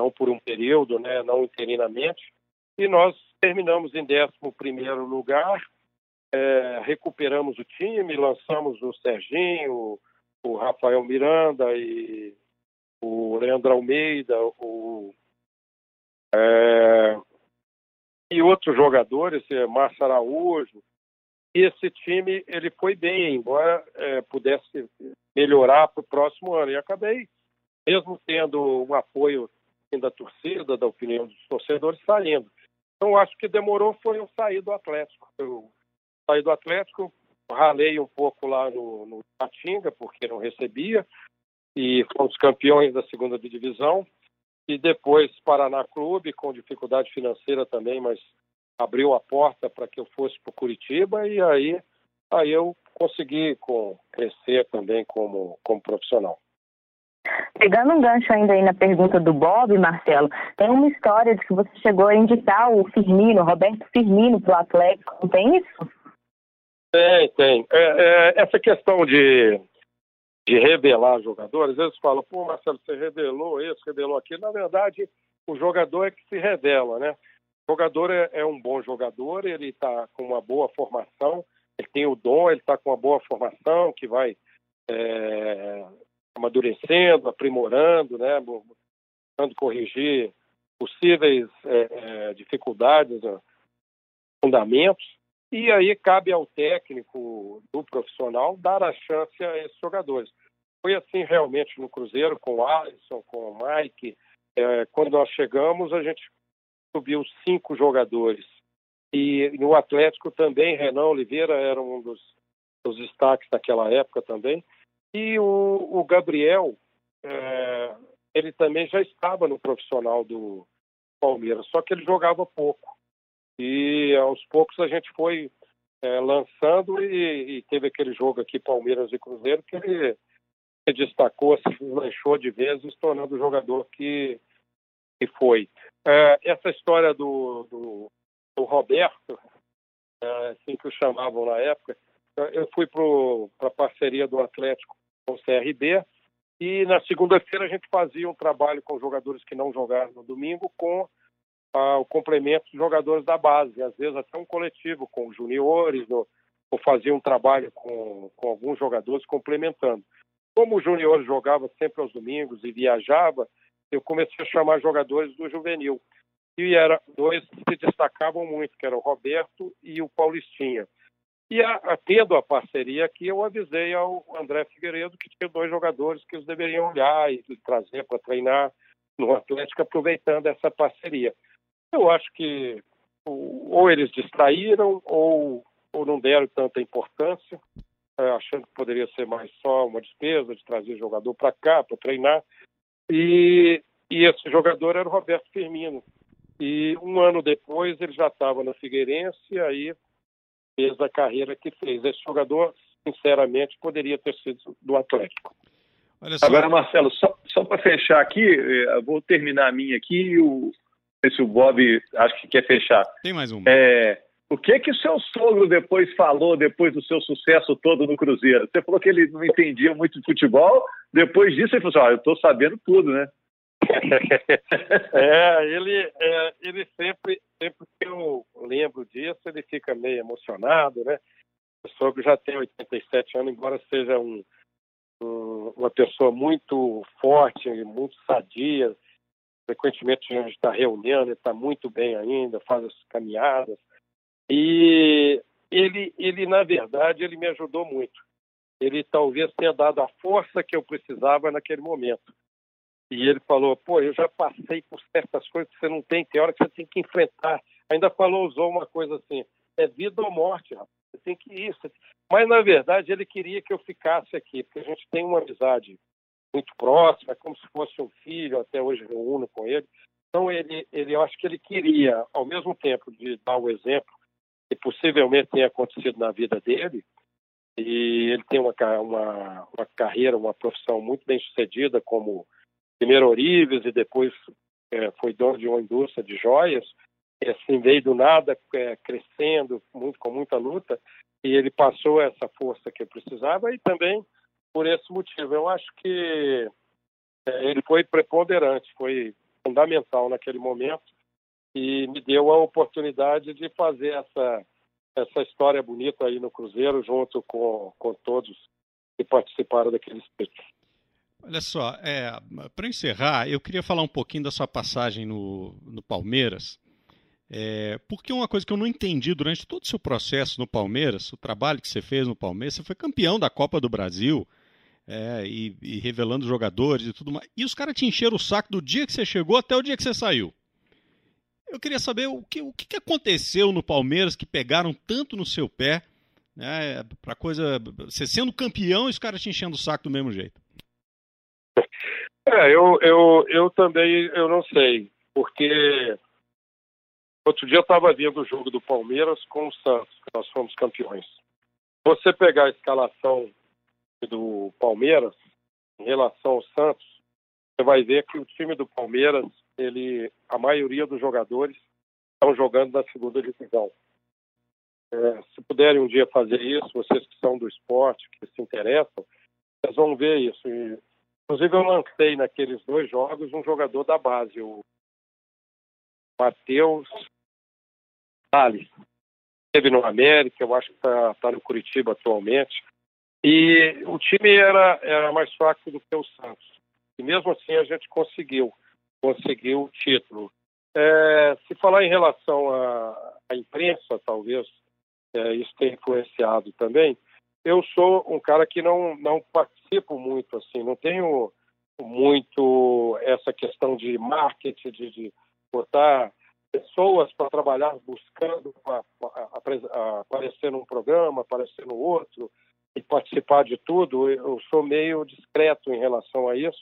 [0.01, 2.33] não por um período, né, não interinamente,
[2.77, 5.61] e nós terminamos em 11 lugar,
[6.33, 9.99] é, recuperamos o time, lançamos o Serginho,
[10.43, 12.33] o Rafael Miranda e
[13.03, 15.13] o Leandro Almeida, o,
[16.33, 17.19] é,
[18.31, 20.81] e outros jogadores, é, Márcio Araújo.
[21.53, 24.89] E esse time ele foi bem, embora é, pudesse
[25.35, 26.71] melhorar para o próximo ano.
[26.71, 27.27] E acabei,
[27.85, 29.49] mesmo tendo um apoio
[29.99, 32.49] da torcida, da opinião dos torcedores, saindo.
[32.95, 35.27] Então, acho que demorou foi eu sair do Atlético.
[35.37, 35.71] Eu
[36.29, 37.11] saí do Atlético,
[37.51, 41.05] ralei um pouco lá no, no Patinga, porque não recebia,
[41.75, 44.05] e fomos campeões da segunda divisão.
[44.67, 48.19] E depois Paraná Clube, com dificuldade financeira também, mas
[48.79, 51.81] abriu a porta para que eu fosse para Curitiba, e aí,
[52.31, 56.39] aí eu consegui com, crescer também como, como profissional.
[57.59, 61.53] Pegando um gancho ainda aí na pergunta do Bob, Marcelo, tem uma história de que
[61.53, 65.91] você chegou a indicar o Firmino, Roberto Firmino, para o Atlético, não tem isso?
[66.91, 67.67] Tem, tem.
[67.71, 69.61] É, é, essa questão de,
[70.47, 74.41] de revelar jogadores, eles falam, pô, Marcelo, você revelou isso, revelou aquilo.
[74.41, 75.07] Na verdade,
[75.47, 77.15] o jogador é que se revela, né?
[77.67, 81.45] O jogador é, é um bom jogador, ele está com uma boa formação,
[81.77, 84.35] ele tem o dom, ele está com uma boa formação que vai
[84.89, 85.85] é,
[86.35, 88.39] amadurecendo, aprimorando, né?
[88.39, 90.33] Buscando corrigir
[90.79, 93.39] possíveis é, é dificuldades, né?
[94.43, 95.05] fundamentos.
[95.51, 100.31] E aí cabe ao técnico do profissional dar a chance a esses jogadores.
[100.81, 104.17] Foi assim realmente no Cruzeiro, com o Alisson, com o Mike.
[104.57, 106.21] É, quando nós chegamos, a gente
[106.95, 108.45] subiu cinco jogadores.
[109.13, 112.19] E no Atlético também, Renan Oliveira era um dos,
[112.83, 114.63] dos destaques daquela época também.
[115.13, 116.77] E o, o Gabriel,
[117.23, 117.95] é,
[118.33, 120.65] ele também já estava no profissional do
[121.19, 122.97] Palmeiras, só que ele jogava pouco.
[123.59, 125.51] E aos poucos a gente foi
[126.01, 130.17] é, lançando e, e, teve aquele jogo aqui, Palmeiras e Cruzeiro, que ele
[130.87, 134.39] se destacou, se lanchou de vez, se tornando o jogador que,
[135.19, 135.69] que foi.
[136.07, 138.11] É, essa história do, do,
[138.57, 139.37] do Roberto,
[140.23, 141.95] é, assim que o chamavam na época,
[142.53, 144.95] eu fui para a parceria do Atlético
[145.25, 146.03] com o CRB
[146.61, 150.71] e na segunda-feira a gente fazia um trabalho com jogadores que não jogaram no domingo
[150.77, 151.09] com
[151.73, 156.07] ah, o complemento dos jogadores da base, às vezes até um coletivo com os juniores,
[156.09, 156.27] ou,
[156.83, 160.03] fazia um trabalho com, com alguns jogadores complementando.
[160.55, 163.47] Como o junior jogava sempre aos domingos e viajava,
[163.91, 165.99] eu comecei a chamar jogadores do juvenil.
[166.57, 170.87] E era dois que se destacavam muito, que era o Roberto e o Paulistinha.
[171.51, 176.23] E a, tendo a parceria aqui, eu avisei ao André Figueiredo que tinha dois jogadores
[176.23, 178.71] que eles deveriam olhar e trazer para treinar
[179.19, 181.33] no Atlético, aproveitando essa parceria.
[181.91, 182.81] Eu acho que
[183.25, 187.59] ou eles distraíram ou, ou não deram tanta importância,
[188.17, 191.97] é, achando que poderia ser mais só uma despesa de trazer jogador para cá, para
[191.97, 192.41] treinar.
[193.11, 196.01] E, e esse jogador era o Roberto Firmino.
[196.61, 199.93] E um ano depois ele já estava na Figueirense e aí
[200.81, 202.03] fez a carreira que fez.
[202.03, 202.73] Esse jogador,
[203.07, 205.55] sinceramente, poderia ter sido do Atlético.
[206.41, 210.71] Agora, Marcelo, só, só para fechar aqui, eh, vou terminar a minha aqui e o,
[211.35, 213.03] se o Bob acho que quer fechar.
[213.23, 213.63] Tem mais uma.
[213.67, 218.15] É, o que que o seu sogro depois falou, depois do seu sucesso todo no
[218.15, 218.69] Cruzeiro?
[218.71, 222.11] Você falou que ele não entendia muito de futebol, depois disso ele falou assim, ah,
[222.11, 223.27] eu estou sabendo tudo, né?
[225.13, 231.19] É, ele, é, ele sempre, sempre que eu lembro disso, ele fica meio emocionado, né?
[231.83, 234.43] O sogro já tem 87 anos, embora seja um,
[235.21, 238.95] um, uma pessoa muito forte, muito sadia,
[239.65, 243.79] frequentemente a gente está reunindo, ele está muito bem ainda, faz as caminhadas.
[244.49, 248.21] E ele, ele, na verdade, ele me ajudou muito.
[248.79, 252.33] Ele talvez tenha dado a força que eu precisava naquele momento.
[253.11, 256.39] E ele falou, pô, eu já passei por certas coisas que você não tem, tem
[256.39, 257.61] hora que você tem que enfrentar.
[257.91, 259.43] Ainda falou, usou uma coisa assim,
[259.77, 260.89] é vida ou morte, rapaz.
[261.11, 261.75] Você tem que ir.
[262.31, 265.99] Mas, na verdade, ele queria que eu ficasse aqui, porque a gente tem uma amizade
[266.53, 269.85] muito próxima, é como se fosse um filho, até hoje reúno com ele.
[270.29, 274.13] Então, ele, ele, eu acho que ele queria, ao mesmo tempo de dar o exemplo,
[274.69, 277.03] que possivelmente tenha acontecido na vida dele,
[277.77, 282.47] e ele tem uma, uma, uma carreira, uma profissão muito bem sucedida como
[283.01, 284.31] primeiro Orives e depois
[284.91, 286.85] é, foi dono de uma indústria de joias,
[287.43, 290.99] e assim veio do nada, é, crescendo, muito com muita luta,
[291.43, 294.23] e ele passou essa força que eu precisava e também
[294.71, 295.51] por esse motivo.
[295.51, 296.69] Eu acho que
[297.47, 299.33] é, ele foi preponderante, foi
[299.65, 301.11] fundamental naquele momento
[301.73, 304.63] e me deu a oportunidade de fazer essa
[305.13, 308.55] essa história bonita aí no Cruzeiro junto com, com todos
[309.17, 310.63] que participaram daquele espírito.
[311.43, 312.39] Olha só, é,
[312.75, 316.79] para encerrar, eu queria falar um pouquinho da sua passagem no, no Palmeiras,
[317.49, 321.33] é, porque uma coisa que eu não entendi durante todo o seu processo no Palmeiras,
[321.33, 324.47] o trabalho que você fez no Palmeiras, você foi campeão da Copa do Brasil,
[325.07, 328.71] é, e, e, revelando jogadores e tudo mais, e os caras te encheram o saco
[328.71, 330.53] do dia que você chegou até o dia que você saiu.
[331.67, 335.69] Eu queria saber o que, o que aconteceu no Palmeiras que pegaram tanto no seu
[335.69, 336.03] pé,
[336.55, 337.79] né, para coisa.
[338.05, 340.61] Você sendo campeão e os caras te enchendo o saco do mesmo jeito.
[342.47, 346.17] É, eu, eu, eu também eu não sei, porque
[347.45, 350.73] outro dia eu estava vendo o jogo do Palmeiras com o Santos, que nós fomos
[350.75, 351.25] campeões.
[352.05, 353.49] Você pegar a escalação
[354.27, 355.35] do Palmeiras
[355.99, 357.05] em relação ao Santos,
[357.81, 359.45] você vai ver que o time do Palmeiras,
[359.77, 361.77] ele, a maioria dos jogadores
[362.33, 363.91] estão jogando na segunda divisão.
[365.13, 369.25] É, se puderem um dia fazer isso, vocês que são do esporte, que se interessam,
[369.83, 370.67] vocês vão ver isso.
[370.67, 370.97] E
[371.51, 374.79] Inclusive, eu lancei naqueles dois jogos um jogador da base, o
[376.39, 377.09] Matheus
[378.49, 378.87] Salles.
[379.65, 382.81] Esteve no América, eu acho que está tá no Curitiba atualmente.
[383.43, 386.79] E o time era, era mais fraco do que o Santos.
[387.19, 388.71] E mesmo assim a gente conseguiu,
[389.21, 390.49] conseguiu o título.
[390.95, 394.65] É, se falar em relação à, à imprensa, talvez
[395.33, 397.17] é, isso tenha influenciado também,
[397.65, 399.41] eu sou um cara que não, não
[400.09, 401.51] muito, assim, não tenho
[402.01, 405.33] muito essa questão de marketing, de, de
[405.71, 406.31] botar
[406.71, 408.73] pessoas para trabalhar buscando
[410.21, 412.49] aparecer num programa, aparecer no outro
[412.95, 414.29] e participar de tudo.
[414.29, 416.81] Eu sou meio discreto em relação a isso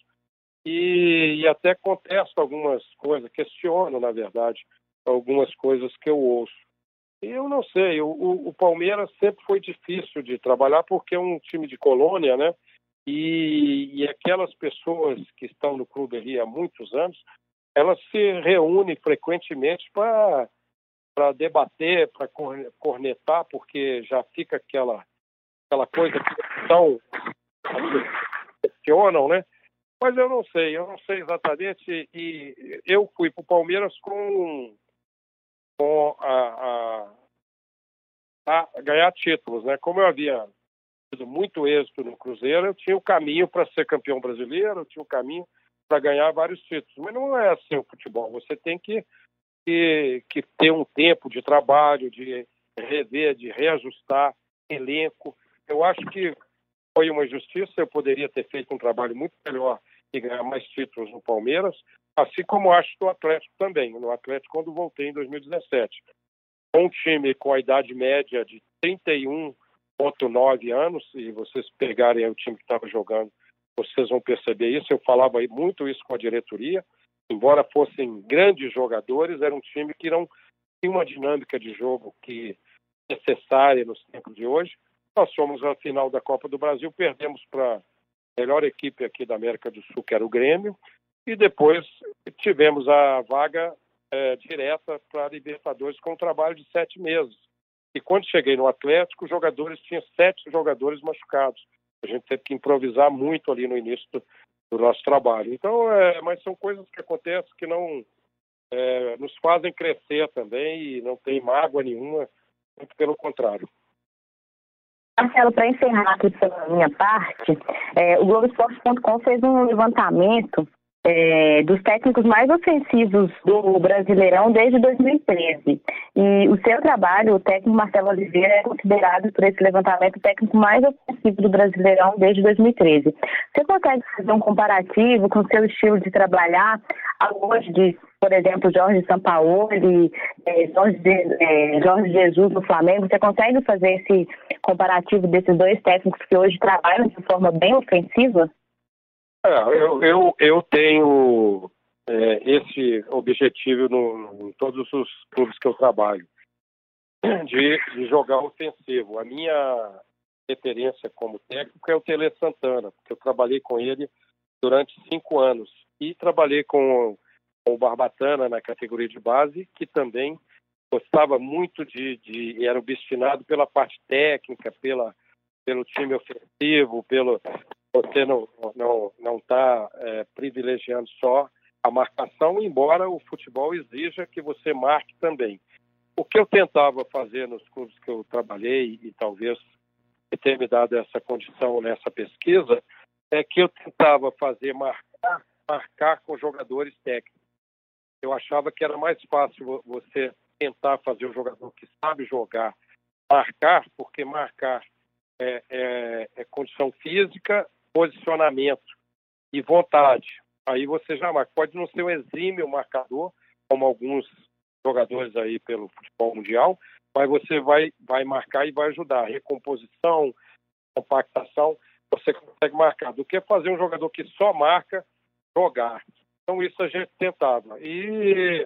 [0.65, 4.65] e, e até contesto algumas coisas, questiono, na verdade,
[5.05, 6.53] algumas coisas que eu ouço.
[7.21, 11.67] Eu não sei, o, o, Palmeiras sempre foi difícil de trabalhar porque é um time
[11.67, 12.55] de colônia, né?
[13.07, 17.17] E, e aquelas pessoas que estão no clube ali há muitos anos,
[17.75, 20.49] elas se reúnem frequentemente para
[21.15, 22.29] para debater, para
[22.79, 25.03] cornetar, porque já fica aquela
[25.65, 26.99] aquela coisa que são
[28.63, 29.43] questionam, né?
[30.01, 32.09] Mas eu não sei, eu não sei exatamente.
[32.13, 34.75] E eu fui para o Palmeiras com
[35.77, 37.07] com a,
[38.47, 39.77] a, a, ganhar títulos, né?
[39.77, 40.45] Como eu havia
[41.25, 45.07] muito êxito no Cruzeiro, eu tinha o caminho para ser campeão brasileiro, eu tinha o
[45.07, 45.47] caminho
[45.87, 46.97] para ganhar vários títulos.
[46.97, 48.31] Mas não é assim o futebol.
[48.31, 49.03] Você tem que,
[49.65, 52.47] que, que ter um tempo de trabalho, de
[52.77, 54.33] rever, de reajustar
[54.69, 55.35] elenco.
[55.67, 56.35] Eu acho que
[56.95, 59.79] foi uma injustiça, eu poderia ter feito um trabalho muito melhor
[60.13, 61.75] e ganhar mais títulos no Palmeiras,
[62.15, 63.91] assim como acho do Atlético também.
[63.91, 66.03] No Atlético, quando voltei em 2017.
[66.75, 68.61] Um time com a idade média de
[69.99, 73.31] 31,9 anos, e vocês pegarem o time que estava jogando,
[73.77, 74.87] vocês vão perceber isso.
[74.91, 76.83] Eu falava muito isso com a diretoria.
[77.31, 80.27] Embora fossem grandes jogadores, era um time que não
[80.81, 82.57] tinha uma dinâmica de jogo que
[83.09, 84.75] necessária nos tempos de hoje.
[85.15, 87.81] Nós fomos à final da Copa do Brasil, perdemos para a
[88.39, 90.77] melhor equipe aqui da América do Sul, que era o Grêmio,
[91.27, 91.85] e depois
[92.39, 93.73] tivemos a vaga
[94.11, 97.35] é, direta para a Libertadores com um trabalho de sete meses.
[97.93, 101.61] E quando cheguei no Atlético, os jogadores tinham sete jogadores machucados.
[102.03, 104.23] A gente teve que improvisar muito ali no início do,
[104.71, 105.53] do nosso trabalho.
[105.53, 108.03] Então, é, mas são coisas que acontecem que não
[108.71, 112.29] é, nos fazem crescer também e não tem mágoa nenhuma,
[112.77, 113.67] muito pelo contrário.
[115.19, 117.57] Marcelo, para encerrar aqui pela minha parte,
[117.95, 120.65] é, o Globoesporte.com fez um levantamento
[121.05, 125.81] é, dos técnicos mais ofensivos do Brasileirão desde 2013.
[126.15, 130.57] E o seu trabalho, o técnico Marcelo Oliveira, é considerado por esse levantamento o técnico
[130.57, 133.15] mais ofensivo do Brasileirão desde 2013.
[133.55, 136.81] Você consegue fazer um comparativo com o seu estilo de trabalhar
[137.41, 140.11] hoje de, por exemplo, Jorge Sampaoli,
[140.45, 143.07] é, Jorge, é, Jorge Jesus no Flamengo?
[143.07, 144.27] Você consegue fazer esse
[144.61, 148.49] comparativo desses dois técnicos que hoje trabalham de forma bem ofensiva?
[149.45, 151.71] É, eu, eu, eu tenho
[152.07, 156.27] é, esse objetivo no, em todos os clubes que eu trabalho,
[157.45, 159.19] de, de jogar ofensivo.
[159.19, 160.01] A minha
[160.49, 164.09] referência como técnico é o Tele Santana, porque eu trabalhei com ele
[164.61, 165.69] durante cinco anos.
[166.01, 167.17] E trabalhei com,
[167.65, 170.37] com o Barbatana na categoria de base, que também
[170.91, 175.15] gostava muito de, de era obstinado pela parte técnica, pela,
[175.65, 177.39] pelo time ofensivo, pelo,
[177.93, 181.49] você não não não está é, privilegiando só
[181.83, 185.59] a marcação, embora o futebol exija que você marque também.
[186.17, 189.57] O que eu tentava fazer nos clubes que eu trabalhei e talvez
[190.41, 192.83] tenha me dado essa condição nessa pesquisa
[193.31, 197.39] é que eu tentava fazer marcar marcar com jogadores técnicos.
[198.21, 202.73] Eu achava que era mais fácil você tentar fazer o jogador que sabe jogar
[203.31, 204.83] marcar, porque marcar
[205.39, 207.67] é, é, é condição física
[207.99, 208.81] posicionamento
[209.51, 210.41] e vontade.
[210.65, 211.51] Aí você já marca.
[211.53, 213.33] Pode não ser um exímio marcador,
[213.69, 214.25] como alguns
[214.85, 216.79] jogadores aí pelo futebol mundial,
[217.13, 219.25] mas você vai, vai marcar e vai ajudar.
[219.25, 220.33] Recomposição,
[220.95, 221.77] compactação,
[222.09, 223.11] você consegue marcar.
[223.11, 225.05] Do que fazer um jogador que só marca,
[225.57, 226.01] jogar.
[226.43, 227.77] Então isso a gente tentava.
[227.81, 228.65] E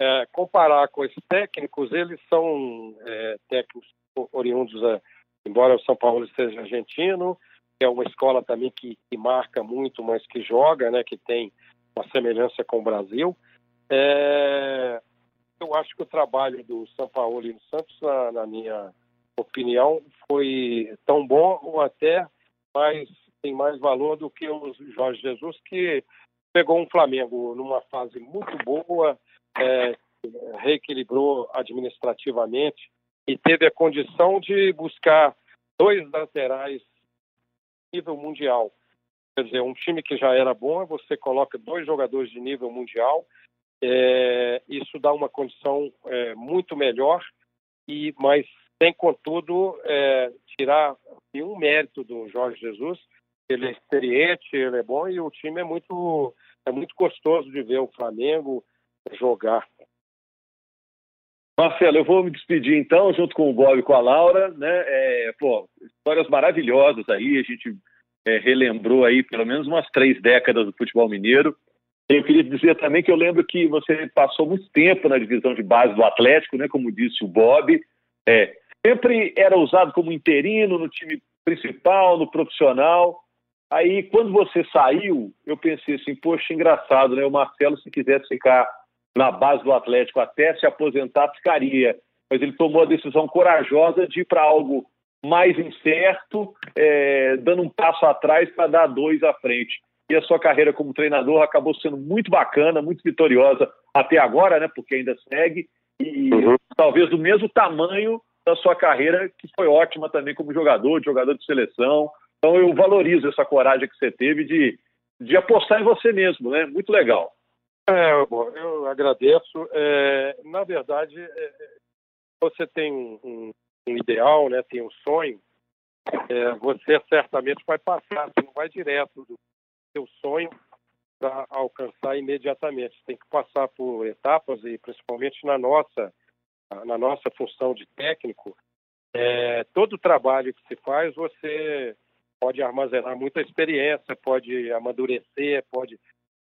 [0.00, 3.92] é, comparar com esses técnicos, eles são é, técnicos
[4.32, 5.02] oriundos, é,
[5.46, 7.38] embora o São Paulo seja argentino,
[7.80, 11.52] é uma escola também que, que, marca muito, mas que joga, né, que tem
[11.96, 13.36] uma semelhança com o Brasil.
[13.90, 15.00] É,
[15.60, 18.92] eu acho que o trabalho do São Paulo e do Santos, na, na, minha
[19.36, 22.26] opinião, foi tão bom ou até
[22.74, 23.08] mais
[23.42, 26.02] tem mais valor do que o Jorge Jesus, que
[26.50, 29.18] pegou um Flamengo numa fase muito boa,
[29.58, 29.94] é,
[30.60, 32.90] reequilibrou administrativamente
[33.28, 35.36] e teve a condição de buscar
[35.78, 36.80] dois laterais
[37.94, 38.72] nível mundial.
[39.36, 43.26] Quer dizer, um time que já era bom, você coloca dois jogadores de nível mundial,
[43.82, 47.22] é, isso dá uma condição é, muito melhor,
[47.88, 48.46] e mas
[48.82, 50.96] sem, contudo, é, tirar
[51.32, 52.98] nenhum mérito do Jorge Jesus.
[53.48, 56.34] Ele é experiente, ele é bom e o time é muito,
[56.66, 58.64] é muito gostoso de ver o Flamengo
[59.12, 59.66] jogar.
[61.56, 64.84] Marcelo, eu vou me despedir então, junto com o Bob e com a Laura, né?
[64.86, 67.76] É, pô, histórias maravilhosas aí, a gente
[68.26, 71.56] é, relembrou aí pelo menos umas três décadas do futebol mineiro.
[72.08, 75.62] Eu queria dizer também que eu lembro que você passou muito tempo na divisão de
[75.62, 76.68] base do Atlético, né?
[76.68, 77.80] Como disse o Bob,
[78.28, 78.52] é,
[78.84, 83.20] sempre era usado como interino no time principal, no profissional.
[83.70, 87.24] Aí, quando você saiu, eu pensei assim, poxa, engraçado, né?
[87.24, 88.68] O Marcelo, se quisesse ficar
[89.16, 91.96] na base do Atlético até se aposentar, ficaria.
[92.30, 94.86] Mas ele tomou a decisão corajosa de ir para algo
[95.24, 99.80] mais incerto, é, dando um passo atrás para dar dois à frente.
[100.10, 104.68] E a sua carreira como treinador acabou sendo muito bacana, muito vitoriosa até agora, né?
[104.74, 105.66] Porque ainda segue
[106.00, 106.56] e uhum.
[106.76, 111.34] talvez do mesmo tamanho da sua carreira, que foi ótima também como jogador, de jogador
[111.34, 112.10] de seleção.
[112.38, 114.78] Então eu valorizo essa coragem que você teve de,
[115.20, 116.66] de apostar em você mesmo, né?
[116.66, 117.32] Muito legal.
[117.86, 119.68] É, eu agradeço.
[119.72, 121.52] É, na verdade, é,
[122.40, 123.52] você tem um,
[123.86, 125.40] um ideal, né, tem um sonho,
[126.28, 129.34] é, você certamente vai passar, você não vai direto do
[129.92, 130.50] seu sonho
[131.18, 133.02] para alcançar imediatamente.
[133.06, 136.12] Tem que passar por etapas e principalmente na nossa
[136.84, 138.56] na nossa função de técnico,
[139.14, 141.96] é, todo o trabalho que se faz você
[142.40, 145.98] pode armazenar muita experiência, pode amadurecer, pode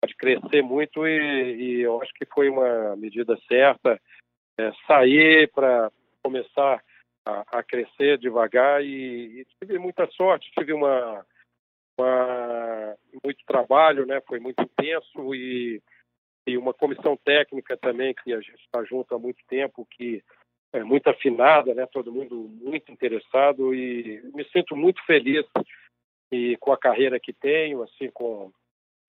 [0.07, 3.99] pode crescer muito e, e eu acho que foi uma medida certa
[4.57, 5.91] é, sair para
[6.23, 6.81] começar
[7.27, 11.25] a, a, crescer devagar e, e, tive muita sorte, tive uma,
[11.99, 14.21] uma, muito trabalho, né?
[14.21, 15.81] Foi muito intenso e,
[16.47, 20.23] e uma comissão técnica também que a gente está junto há muito tempo que
[20.73, 21.85] é muito afinada, né?
[21.85, 25.45] Todo mundo muito interessado e me sinto muito feliz
[26.31, 28.51] e com a carreira que tenho, assim com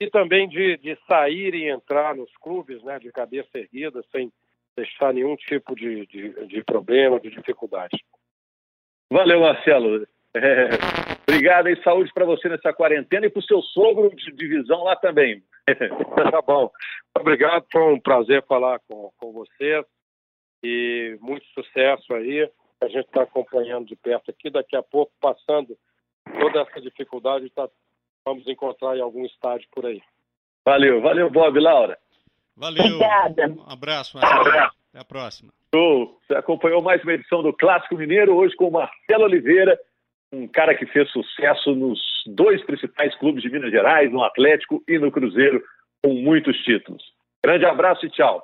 [0.01, 2.99] e também de, de sair e entrar nos clubes, né?
[2.99, 4.33] De cabeça erguida, sem
[4.77, 7.97] deixar nenhum tipo de, de, de problema, de dificuldade.
[9.11, 10.07] Valeu, Marcelo.
[10.35, 10.69] É,
[11.27, 14.95] obrigado e saúde para você nessa quarentena e para o seu sogro de divisão lá
[14.95, 15.43] também.
[16.31, 16.71] tá bom.
[17.19, 19.85] Obrigado, foi um prazer falar com, com você
[20.63, 22.49] e muito sucesso aí.
[22.81, 25.77] A gente está acompanhando de perto aqui, daqui a pouco, passando
[26.41, 27.69] toda essa dificuldade, tá,
[28.29, 30.03] vamos encontrar em algum estádio por aí.
[30.65, 31.99] Valeu, valeu, Bob, Laura.
[32.57, 32.85] Valeu.
[32.85, 33.49] Obrigada.
[33.49, 34.49] Um abraço, Marcelo.
[34.49, 35.53] Até a próxima.
[35.75, 36.19] Show.
[36.27, 39.79] Você acompanhou mais uma edição do Clássico Mineiro, hoje com o Marcelo Oliveira,
[40.33, 44.99] um cara que fez sucesso nos dois principais clubes de Minas Gerais, no Atlético e
[44.99, 45.63] no Cruzeiro,
[46.03, 47.03] com muitos títulos.
[47.43, 48.43] Grande abraço e tchau.